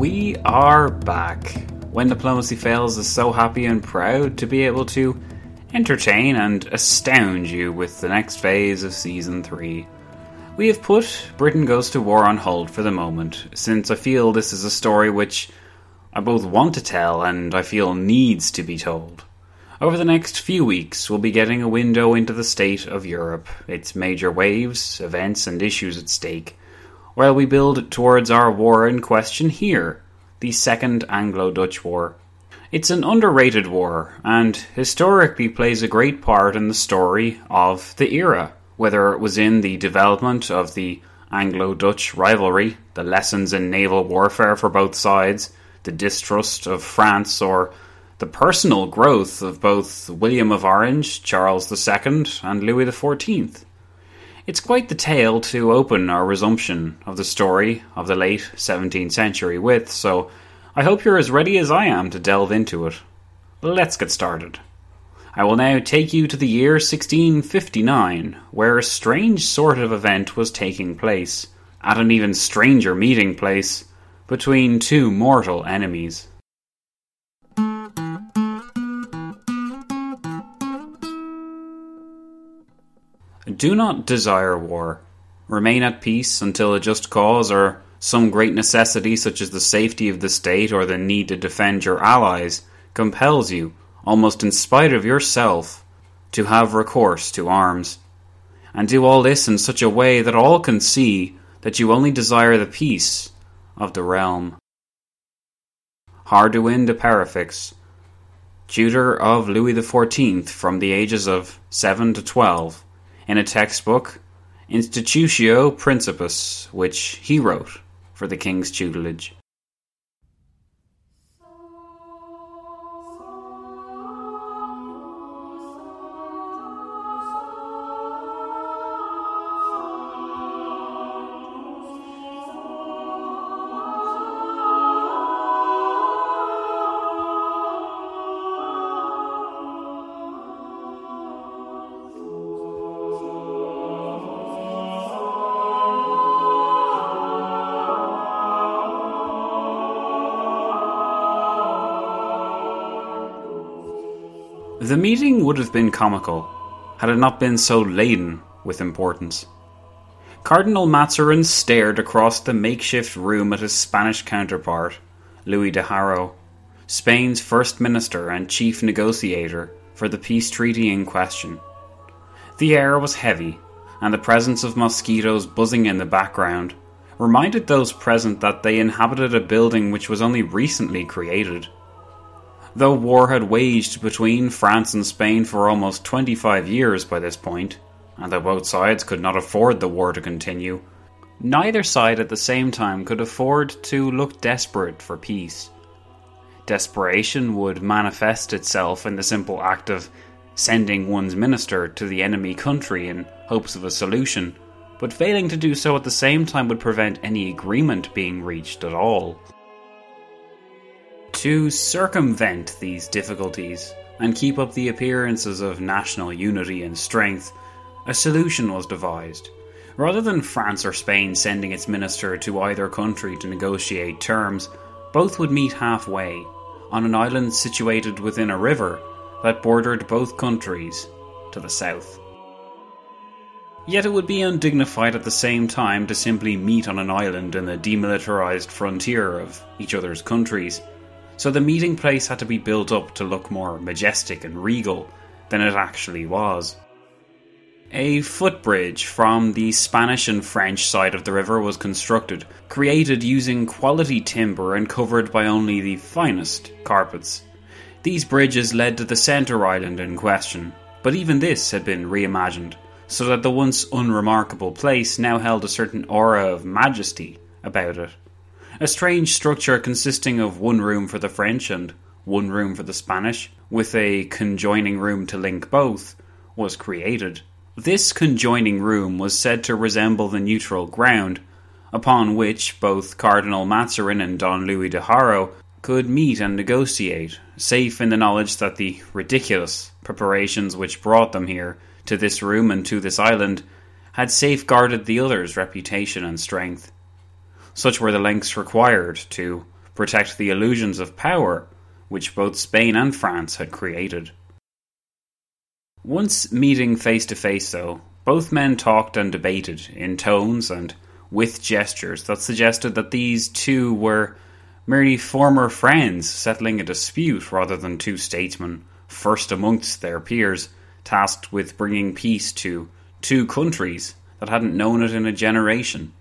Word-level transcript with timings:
We 0.00 0.34
are 0.46 0.88
back. 0.88 1.52
When 1.90 2.08
Diplomacy 2.08 2.56
Fails 2.56 2.96
is 2.96 3.06
so 3.06 3.32
happy 3.32 3.66
and 3.66 3.82
proud 3.82 4.38
to 4.38 4.46
be 4.46 4.62
able 4.62 4.86
to 4.86 5.20
entertain 5.74 6.36
and 6.36 6.64
astound 6.72 7.50
you 7.50 7.70
with 7.70 8.00
the 8.00 8.08
next 8.08 8.36
phase 8.36 8.82
of 8.82 8.94
Season 8.94 9.42
3. 9.42 9.86
We 10.56 10.68
have 10.68 10.80
put 10.80 11.26
Britain 11.36 11.66
Goes 11.66 11.90
to 11.90 12.00
War 12.00 12.24
on 12.24 12.38
hold 12.38 12.70
for 12.70 12.82
the 12.82 12.90
moment, 12.90 13.44
since 13.54 13.90
I 13.90 13.94
feel 13.94 14.32
this 14.32 14.54
is 14.54 14.64
a 14.64 14.70
story 14.70 15.10
which 15.10 15.50
I 16.14 16.20
both 16.20 16.46
want 16.46 16.72
to 16.76 16.82
tell 16.82 17.22
and 17.22 17.54
I 17.54 17.60
feel 17.60 17.92
needs 17.92 18.50
to 18.52 18.62
be 18.62 18.78
told. 18.78 19.24
Over 19.82 19.98
the 19.98 20.06
next 20.06 20.40
few 20.40 20.64
weeks, 20.64 21.10
we'll 21.10 21.18
be 21.18 21.30
getting 21.30 21.60
a 21.60 21.68
window 21.68 22.14
into 22.14 22.32
the 22.32 22.42
state 22.42 22.86
of 22.86 23.04
Europe, 23.04 23.48
its 23.68 23.94
major 23.94 24.32
waves, 24.32 24.98
events, 25.02 25.46
and 25.46 25.60
issues 25.60 25.98
at 25.98 26.08
stake 26.08 26.56
while 27.20 27.34
we 27.34 27.44
build 27.44 27.90
towards 27.90 28.30
our 28.30 28.50
war 28.50 28.88
in 28.88 28.98
question 28.98 29.50
here, 29.50 30.02
the 30.40 30.50
Second 30.50 31.04
Anglo 31.10 31.50
Dutch 31.50 31.84
War. 31.84 32.14
It's 32.72 32.88
an 32.88 33.04
underrated 33.04 33.66
war, 33.66 34.14
and 34.24 34.56
historically 34.74 35.50
plays 35.50 35.82
a 35.82 35.86
great 35.86 36.22
part 36.22 36.56
in 36.56 36.68
the 36.68 36.72
story 36.72 37.38
of 37.50 37.94
the 37.98 38.14
era, 38.14 38.54
whether 38.78 39.12
it 39.12 39.20
was 39.20 39.36
in 39.36 39.60
the 39.60 39.76
development 39.76 40.50
of 40.50 40.72
the 40.72 41.02
Anglo 41.30 41.74
Dutch 41.74 42.14
rivalry, 42.14 42.78
the 42.94 43.04
lessons 43.04 43.52
in 43.52 43.70
naval 43.70 44.02
warfare 44.02 44.56
for 44.56 44.70
both 44.70 44.94
sides, 44.94 45.52
the 45.82 45.92
distrust 45.92 46.66
of 46.66 46.82
France, 46.82 47.42
or 47.42 47.70
the 48.16 48.24
personal 48.24 48.86
growth 48.86 49.42
of 49.42 49.60
both 49.60 50.08
William 50.08 50.50
of 50.50 50.64
Orange, 50.64 51.22
Charles 51.22 51.70
II, 51.70 52.24
and 52.42 52.62
Louis 52.62 52.86
XIV. 52.86 53.66
It's 54.46 54.60
quite 54.60 54.88
the 54.88 54.94
tale 54.94 55.40
to 55.42 55.72
open 55.72 56.08
our 56.08 56.24
resumption 56.24 56.96
of 57.04 57.18
the 57.18 57.24
story 57.24 57.82
of 57.94 58.06
the 58.06 58.14
late 58.14 58.50
17th 58.56 59.12
century 59.12 59.58
with, 59.58 59.90
so 59.90 60.30
I 60.74 60.82
hope 60.82 61.04
you're 61.04 61.18
as 61.18 61.30
ready 61.30 61.58
as 61.58 61.70
I 61.70 61.86
am 61.86 62.08
to 62.10 62.18
delve 62.18 62.50
into 62.50 62.86
it. 62.86 62.94
Let's 63.60 63.98
get 63.98 64.10
started. 64.10 64.58
I 65.34 65.44
will 65.44 65.56
now 65.56 65.78
take 65.78 66.14
you 66.14 66.26
to 66.26 66.36
the 66.38 66.48
year 66.48 66.72
1659, 66.72 68.36
where 68.50 68.78
a 68.78 68.82
strange 68.82 69.46
sort 69.46 69.78
of 69.78 69.92
event 69.92 70.36
was 70.36 70.50
taking 70.50 70.96
place, 70.96 71.46
at 71.82 71.98
an 71.98 72.10
even 72.10 72.32
stranger 72.32 72.94
meeting 72.94 73.34
place, 73.34 73.84
between 74.26 74.78
two 74.78 75.10
mortal 75.10 75.64
enemies. 75.66 76.28
Do 83.46 83.74
not 83.74 84.06
desire 84.06 84.58
war. 84.58 85.00
Remain 85.48 85.82
at 85.82 86.02
peace 86.02 86.42
until 86.42 86.74
a 86.74 86.80
just 86.80 87.08
cause 87.10 87.50
or 87.50 87.82
some 87.98 88.30
great 88.30 88.54
necessity, 88.54 89.16
such 89.16 89.40
as 89.40 89.50
the 89.50 89.60
safety 89.60 90.08
of 90.08 90.20
the 90.20 90.28
state 90.28 90.72
or 90.72 90.86
the 90.86 90.98
need 90.98 91.28
to 91.28 91.36
defend 91.36 91.84
your 91.84 92.02
allies, 92.02 92.62
compels 92.94 93.50
you, 93.50 93.74
almost 94.04 94.42
in 94.42 94.52
spite 94.52 94.92
of 94.92 95.04
yourself, 95.04 95.84
to 96.32 96.44
have 96.44 96.74
recourse 96.74 97.30
to 97.32 97.48
arms. 97.48 97.98
And 98.72 98.88
do 98.88 99.04
all 99.04 99.22
this 99.22 99.48
in 99.48 99.58
such 99.58 99.82
a 99.82 99.88
way 99.88 100.22
that 100.22 100.34
all 100.34 100.60
can 100.60 100.80
see 100.80 101.36
that 101.62 101.78
you 101.78 101.92
only 101.92 102.10
desire 102.10 102.56
the 102.56 102.66
peace 102.66 103.30
of 103.76 103.94
the 103.94 104.02
realm. 104.02 104.56
Hardouin 106.26 106.86
de 106.86 106.94
Perefixe, 106.94 107.74
tutor 108.68 109.14
of 109.14 109.48
Louis 109.48 109.74
XIV 109.74 110.48
from 110.48 110.78
the 110.78 110.92
ages 110.92 111.26
of 111.26 111.58
7 111.70 112.14
to 112.14 112.22
12, 112.22 112.84
in 113.30 113.38
a 113.38 113.44
textbook, 113.44 114.20
Institutio 114.68 115.70
Principis, 115.70 116.66
which 116.72 117.20
he 117.22 117.38
wrote 117.38 117.70
for 118.12 118.26
the 118.26 118.36
king's 118.36 118.72
tutelage. 118.72 119.32
Would 155.22 155.58
have 155.58 155.70
been 155.70 155.90
comical 155.90 156.48
had 156.96 157.10
it 157.10 157.16
not 157.16 157.38
been 157.38 157.58
so 157.58 157.82
laden 157.82 158.40
with 158.64 158.80
importance. 158.80 159.44
Cardinal 160.44 160.86
Mazarin 160.86 161.44
stared 161.44 161.98
across 161.98 162.40
the 162.40 162.54
makeshift 162.54 163.16
room 163.16 163.52
at 163.52 163.60
his 163.60 163.74
Spanish 163.74 164.22
counterpart, 164.22 164.96
Louis 165.44 165.72
de 165.72 165.82
Haro, 165.82 166.36
Spain's 166.86 167.38
first 167.38 167.82
minister 167.82 168.30
and 168.30 168.48
chief 168.48 168.82
negotiator 168.82 169.70
for 169.92 170.08
the 170.08 170.16
peace 170.16 170.48
treaty 170.48 170.90
in 170.90 171.04
question. 171.04 171.60
The 172.56 172.74
air 172.74 172.98
was 172.98 173.14
heavy, 173.14 173.58
and 174.00 174.14
the 174.14 174.18
presence 174.18 174.64
of 174.64 174.78
mosquitoes 174.78 175.44
buzzing 175.44 175.84
in 175.84 175.98
the 175.98 176.06
background 176.06 176.72
reminded 177.18 177.66
those 177.66 177.92
present 177.92 178.40
that 178.40 178.62
they 178.62 178.78
inhabited 178.78 179.34
a 179.34 179.40
building 179.40 179.90
which 179.90 180.08
was 180.08 180.22
only 180.22 180.40
recently 180.40 181.04
created. 181.04 181.68
Though 182.76 182.94
war 182.94 183.28
had 183.28 183.50
waged 183.50 184.00
between 184.00 184.48
France 184.48 184.94
and 184.94 185.04
Spain 185.04 185.44
for 185.44 185.68
almost 185.68 186.04
25 186.04 186.68
years 186.68 187.04
by 187.04 187.18
this 187.18 187.36
point, 187.36 187.78
and 188.16 188.30
though 188.30 188.40
both 188.40 188.66
sides 188.66 189.02
could 189.02 189.20
not 189.20 189.36
afford 189.36 189.80
the 189.80 189.88
war 189.88 190.12
to 190.12 190.20
continue, 190.20 190.80
neither 191.40 191.82
side 191.82 192.20
at 192.20 192.28
the 192.28 192.36
same 192.36 192.70
time 192.70 193.04
could 193.04 193.20
afford 193.20 193.74
to 193.84 194.10
look 194.12 194.40
desperate 194.40 195.02
for 195.02 195.16
peace. 195.16 195.70
Desperation 196.66 197.56
would 197.56 197.82
manifest 197.82 198.52
itself 198.52 199.04
in 199.04 199.16
the 199.16 199.22
simple 199.22 199.60
act 199.60 199.90
of 199.90 200.08
sending 200.54 201.08
one's 201.08 201.34
minister 201.34 201.88
to 201.88 202.06
the 202.06 202.22
enemy 202.22 202.54
country 202.54 203.08
in 203.08 203.26
hopes 203.46 203.74
of 203.74 203.84
a 203.84 203.90
solution, 203.90 204.54
but 205.00 205.12
failing 205.12 205.48
to 205.48 205.56
do 205.56 205.74
so 205.74 205.96
at 205.96 206.04
the 206.04 206.10
same 206.10 206.46
time 206.46 206.68
would 206.68 206.78
prevent 206.78 207.18
any 207.24 207.50
agreement 207.50 208.14
being 208.14 208.42
reached 208.42 208.84
at 208.84 208.94
all. 208.94 209.40
To 211.32 211.70
circumvent 211.70 212.76
these 212.80 213.08
difficulties, 213.08 213.94
and 214.18 214.34
keep 214.34 214.58
up 214.58 214.74
the 214.74 214.88
appearances 214.88 215.60
of 215.60 215.80
national 215.80 216.32
unity 216.32 216.82
and 216.82 216.96
strength, 216.96 217.52
a 218.06 218.14
solution 218.14 218.72
was 218.72 218.86
devised. 218.86 219.48
Rather 219.96 220.20
than 220.20 220.42
France 220.42 220.84
or 220.84 220.92
Spain 220.92 221.34
sending 221.34 221.72
its 221.72 221.88
minister 221.88 222.36
to 222.38 222.60
either 222.60 222.88
country 222.88 223.36
to 223.38 223.48
negotiate 223.48 224.20
terms, 224.20 224.68
both 225.12 225.38
would 225.38 225.50
meet 225.50 225.72
halfway, 225.72 226.44
on 226.90 227.04
an 227.04 227.14
island 227.14 227.54
situated 227.54 228.18
within 228.18 228.50
a 228.50 228.58
river 228.58 229.00
that 229.42 229.62
bordered 229.62 230.06
both 230.06 230.36
countries 230.36 231.06
to 231.52 231.60
the 231.60 231.68
south. 231.68 232.18
Yet 233.86 234.04
it 234.04 234.12
would 234.12 234.26
be 234.26 234.42
undignified 234.42 235.14
at 235.14 235.24
the 235.24 235.30
same 235.30 235.66
time 235.66 236.06
to 236.06 236.14
simply 236.14 236.56
meet 236.56 236.86
on 236.86 236.98
an 236.98 237.10
island 237.10 237.54
in 237.54 237.64
the 237.64 237.78
demilitarized 237.78 238.68
frontier 238.68 239.38
of 239.38 239.60
each 239.78 239.94
other's 239.94 240.22
countries, 240.22 240.80
so 241.40 241.50
the 241.50 241.58
meeting 241.58 241.96
place 241.96 242.26
had 242.26 242.38
to 242.38 242.44
be 242.44 242.58
built 242.58 242.92
up 242.92 243.14
to 243.14 243.24
look 243.24 243.50
more 243.50 243.80
majestic 243.80 244.44
and 244.44 244.62
regal 244.62 245.08
than 245.48 245.62
it 245.62 245.72
actually 245.72 246.26
was. 246.26 246.76
A 247.92 248.20
footbridge 248.20 249.06
from 249.06 249.54
the 249.54 249.72
Spanish 249.72 250.28
and 250.28 250.44
French 250.44 250.86
side 250.86 251.14
of 251.14 251.24
the 251.24 251.32
river 251.32 251.58
was 251.58 251.78
constructed, 251.78 252.44
created 252.68 253.24
using 253.24 253.64
quality 253.64 254.20
timber 254.20 254.74
and 254.74 254.86
covered 254.86 255.32
by 255.32 255.46
only 255.46 255.80
the 255.80 255.96
finest 255.96 256.72
carpets. 256.84 257.42
These 258.02 258.26
bridges 258.26 258.74
led 258.74 258.98
to 258.98 259.06
the 259.06 259.16
centre 259.16 259.66
island 259.66 259.98
in 259.98 260.18
question, 260.18 260.74
but 261.02 261.14
even 261.14 261.38
this 261.38 261.70
had 261.70 261.86
been 261.86 262.10
reimagined, 262.10 262.74
so 263.06 263.24
that 263.24 263.42
the 263.42 263.50
once 263.50 263.86
unremarkable 263.94 264.72
place 264.72 265.18
now 265.18 265.38
held 265.38 265.64
a 265.64 265.68
certain 265.68 266.04
aura 266.04 266.52
of 266.52 266.66
majesty 266.66 267.38
about 267.64 267.96
it. 267.96 268.10
A 268.82 268.88
strange 268.88 269.34
structure 269.34 269.78
consisting 269.78 270.40
of 270.40 270.58
one 270.58 270.80
room 270.80 271.06
for 271.06 271.18
the 271.18 271.28
French 271.28 271.68
and 271.68 271.92
one 272.24 272.50
room 272.50 272.74
for 272.74 272.82
the 272.82 272.94
Spanish, 272.94 273.52
with 273.68 273.94
a 273.94 274.24
conjoining 274.24 274.98
room 274.98 275.26
to 275.26 275.36
link 275.36 275.68
both, 275.68 276.16
was 276.56 276.76
created. 276.76 277.42
This 277.76 278.14
conjoining 278.14 278.80
room 278.80 279.18
was 279.18 279.38
said 279.38 279.64
to 279.64 279.74
resemble 279.74 280.28
the 280.28 280.40
neutral 280.40 280.86
ground, 280.86 281.40
upon 281.92 282.36
which 282.36 282.80
both 282.80 283.18
Cardinal 283.18 283.66
Mazarin 283.66 284.22
and 284.22 284.38
Don 284.38 284.64
Louis 284.64 284.88
de 284.88 285.02
Haro 285.02 285.50
could 285.82 286.08
meet 286.08 286.40
and 286.40 286.56
negotiate, 286.56 287.38
safe 287.58 288.00
in 288.00 288.08
the 288.08 288.16
knowledge 288.16 288.56
that 288.56 288.76
the 288.76 289.02
ridiculous 289.12 289.90
preparations 290.04 290.74
which 290.74 291.02
brought 291.02 291.32
them 291.32 291.46
here, 291.46 291.76
to 292.06 292.16
this 292.16 292.42
room 292.42 292.70
and 292.70 292.86
to 292.86 292.98
this 292.98 293.18
island, 293.18 293.62
had 294.12 294.30
safeguarded 294.30 295.04
the 295.04 295.20
other's 295.20 295.54
reputation 295.54 296.24
and 296.24 296.40
strength. 296.40 296.90
Such 297.74 298.00
were 298.00 298.12
the 298.12 298.18
lengths 298.18 298.56
required 298.56 299.16
to 299.30 299.64
protect 299.94 300.38
the 300.38 300.50
illusions 300.50 300.98
of 300.98 301.16
power 301.16 301.66
which 302.08 302.34
both 302.34 302.56
Spain 302.56 302.96
and 302.96 303.14
France 303.14 303.56
had 303.56 303.70
created. 303.70 304.32
Once 306.02 306.50
meeting 306.50 306.96
face 306.96 307.26
to 307.26 307.36
face, 307.36 307.70
though, 307.70 308.00
both 308.24 308.52
men 308.52 308.76
talked 308.76 309.16
and 309.16 309.30
debated 309.30 309.88
in 309.94 310.16
tones 310.16 310.70
and 310.70 310.94
with 311.30 311.62
gestures 311.62 312.24
that 312.24 312.38
suggested 312.38 312.96
that 312.96 313.12
these 313.12 313.48
two 313.48 313.94
were 313.94 314.36
merely 314.86 315.16
former 315.16 315.68
friends 315.68 316.28
settling 316.28 316.80
a 316.80 316.84
dispute 316.84 317.52
rather 317.52 317.76
than 317.76 317.96
two 317.96 318.16
statesmen, 318.16 318.84
first 319.06 319.52
amongst 319.52 320.02
their 320.02 320.18
peers, 320.18 320.68
tasked 321.04 321.52
with 321.52 321.76
bringing 321.76 322.14
peace 322.14 322.50
to 322.50 322.88
two 323.20 323.46
countries 323.46 324.16
that 324.40 324.48
hadn't 324.48 324.76
known 324.76 325.02
it 325.02 325.12
in 325.12 325.26
a 325.26 325.32
generation. 325.32 326.12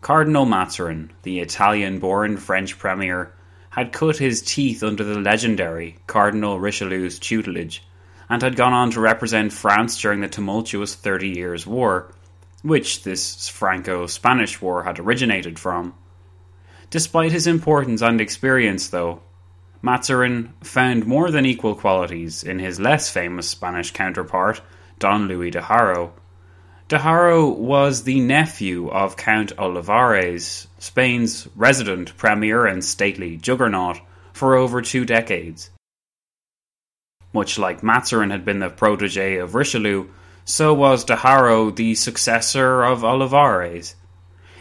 Cardinal 0.00 0.46
Mazarin, 0.46 1.10
the 1.22 1.40
Italian 1.40 1.98
born 1.98 2.38
French 2.38 2.78
premier, 2.78 3.32
had 3.70 3.92
cut 3.92 4.16
his 4.16 4.40
teeth 4.40 4.82
under 4.82 5.04
the 5.04 5.20
legendary 5.20 5.96
Cardinal 6.06 6.58
Richelieu's 6.58 7.18
tutelage 7.18 7.82
and 8.28 8.40
had 8.40 8.56
gone 8.56 8.72
on 8.72 8.90
to 8.92 9.00
represent 9.00 9.52
France 9.52 10.00
during 10.00 10.20
the 10.20 10.28
tumultuous 10.28 10.94
Thirty 10.94 11.28
Years' 11.28 11.66
War, 11.66 12.12
which 12.62 13.02
this 13.02 13.48
Franco 13.48 14.06
Spanish 14.06 14.62
War 14.62 14.84
had 14.84 14.98
originated 14.98 15.58
from. 15.58 15.94
Despite 16.88 17.32
his 17.32 17.46
importance 17.46 18.00
and 18.00 18.20
experience, 18.20 18.88
though, 18.88 19.20
Mazarin 19.82 20.54
found 20.62 21.06
more 21.06 21.30
than 21.30 21.44
equal 21.44 21.74
qualities 21.74 22.42
in 22.42 22.58
his 22.58 22.80
less 22.80 23.10
famous 23.10 23.48
Spanish 23.48 23.92
counterpart, 23.92 24.62
Don 24.98 25.28
Louis 25.28 25.50
de 25.50 25.60
Haro. 25.60 26.14
De 26.90 26.98
Haro 26.98 27.46
was 27.46 28.02
the 28.02 28.18
nephew 28.18 28.90
of 28.90 29.16
Count 29.16 29.52
Olivares, 29.56 30.66
Spain's 30.80 31.46
resident 31.54 32.16
premier 32.16 32.66
and 32.66 32.84
stately 32.84 33.36
juggernaut, 33.36 34.00
for 34.32 34.56
over 34.56 34.82
two 34.82 35.04
decades. 35.04 35.70
Much 37.32 37.60
like 37.60 37.84
Mazarin 37.84 38.32
had 38.32 38.44
been 38.44 38.58
the 38.58 38.70
protege 38.70 39.36
of 39.36 39.54
Richelieu, 39.54 40.08
so 40.44 40.74
was 40.74 41.04
de 41.04 41.14
Haro 41.14 41.70
the 41.70 41.94
successor 41.94 42.82
of 42.82 43.04
Olivares. 43.04 43.94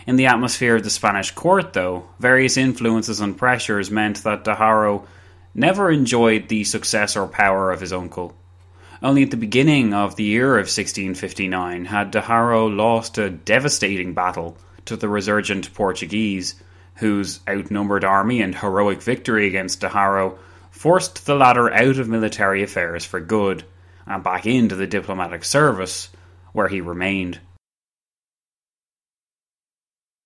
In 0.06 0.16
the 0.16 0.28
atmosphere 0.28 0.75
of 0.75 0.84
the 0.84 0.92
Spanish 0.92 1.32
court, 1.32 1.74
though, 1.74 2.10
various 2.20 2.58
influences 2.58 3.22
and 3.22 3.36
pressures 3.36 3.90
meant 3.90 4.22
that 4.22 4.44
de 4.44 4.54
Haro 4.54 5.08
never 5.56 5.90
enjoyed 5.90 6.48
the 6.48 6.64
success 6.64 7.18
or 7.18 7.25
power 7.25 7.72
of 7.72 7.82
his 7.82 7.92
uncle. 7.92 8.36
Only 9.01 9.24
at 9.24 9.31
the 9.31 9.38
beginning 9.38 9.94
of 9.94 10.18
the 10.18 10.25
year 10.25 10.56
of 10.56 10.68
1659 10.68 11.86
had 11.86 12.12
de 12.12 12.19
Haro 12.19 12.68
lost 12.68 13.18
a 13.18 13.30
devastating 13.30 14.13
battle 14.13 14.57
to 14.86 14.98
the 14.98 15.07
resurgent 15.07 15.74
Portuguese, 15.74 16.56
whose 16.96 17.40
outnumbered 17.48 18.04
army 18.04 18.42
and 18.42 18.54
heroic 18.54 19.01
victory 19.01 19.48
against 19.48 19.80
de 19.80 19.88
Haro 19.88 20.38
forced 20.72 21.25
the 21.25 21.36
latter 21.36 21.72
out 21.72 21.98
of 21.98 22.10
military 22.10 22.62
affairs 22.62 23.06
for 23.06 23.22
good 23.22 23.63
and 24.06 24.22
back 24.22 24.46
into 24.46 24.75
the 24.75 24.88
diplomatic 24.88 25.46
service, 25.46 26.10
where 26.51 26.68
he 26.68 26.81
remained. 26.81 27.40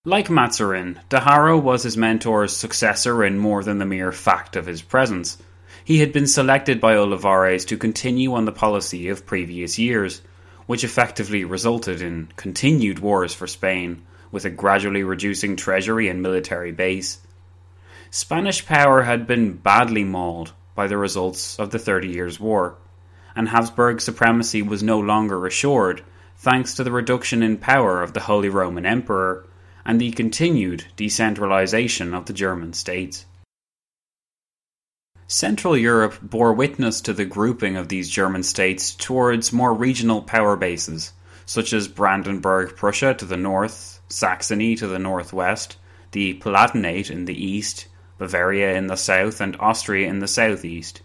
Like 0.04 0.32
Mazarin, 0.32 1.00
de 1.10 1.20
Haro 1.20 1.60
was 1.60 1.84
his 1.84 1.96
mentor's 1.96 2.56
successor 2.56 3.24
in 3.24 3.38
more 3.38 3.64
than 3.64 3.78
the 3.78 3.86
mere 3.86 4.12
fact 4.12 4.56
of 4.56 4.66
his 4.66 4.82
presence. 4.82 5.38
He 5.86 6.00
had 6.00 6.14
been 6.14 6.28
selected 6.28 6.80
by 6.80 6.96
Olivares 6.96 7.66
to 7.66 7.78
continue 7.78 8.34
on 8.34 8.46
the 8.46 8.54
policy 8.54 9.10
of 9.10 9.26
previous 9.26 9.78
years, 9.78 10.22
which 10.66 10.86
effectively 10.86 11.44
resulted 11.44 12.02
in 12.02 12.30
continued 12.38 13.00
wars 13.00 13.34
for 13.34 13.48
Spain, 13.48 14.02
with 14.32 14.46
a 14.46 14.50
gradually 14.50 15.04
reducing 15.04 15.58
treasury 15.58 16.08
and 16.08 16.22
military 16.22 16.72
base. 16.72 17.20
Spanish 18.10 18.66
power 18.66 19.02
had 19.02 19.28
been 19.28 19.58
badly 19.58 20.06
mauled 20.06 20.54
by 20.74 20.88
the 20.88 20.98
results 20.98 21.60
of 21.60 21.72
the 21.72 21.80
Thirty 21.80 22.08
Years' 22.08 22.40
War, 22.40 22.76
and 23.36 23.50
Habsburg 23.50 24.00
supremacy 24.00 24.62
was 24.62 24.82
no 24.82 25.00
longer 25.00 25.46
assured 25.46 26.02
thanks 26.38 26.76
to 26.76 26.86
the 26.86 26.92
reduction 26.92 27.44
in 27.44 27.58
power 27.58 28.02
of 28.02 28.14
the 28.14 28.22
Holy 28.22 28.50
Roman 28.50 28.86
Emperor 28.86 29.46
and 29.86 30.00
the 30.00 30.12
continued 30.12 30.86
decentralization 30.96 32.14
of 32.14 32.26
the 32.26 32.34
German 32.34 32.72
states. 32.72 33.26
Central 35.28 35.78
Europe 35.78 36.16
bore 36.22 36.54
witness 36.54 37.00
to 37.02 37.14
the 37.14 37.26
grouping 37.26 37.78
of 37.78 37.88
these 37.88 38.10
German 38.10 38.44
states 38.44 38.94
towards 38.94 39.54
more 39.54 39.74
regional 39.74 40.22
power 40.22 40.56
bases, 40.56 41.14
such 41.46 41.74
as 41.74 41.88
Brandenburg 41.88 42.76
Prussia 42.76 43.14
to 43.14 43.26
the 43.26 43.38
north, 43.38 44.02
Saxony 44.10 44.76
to 44.76 44.88
the 44.88 45.00
northwest, 45.00 45.78
the 46.12 46.34
Palatinate 46.36 47.10
in 47.10 47.26
the 47.26 47.46
east, 47.46 47.88
Bavaria 48.18 48.76
in 48.76 48.88
the 48.88 48.98
south, 48.98 49.42
and 49.42 49.56
Austria 49.60 50.08
in 50.08 50.20
the 50.20 50.28
southeast. 50.28 51.02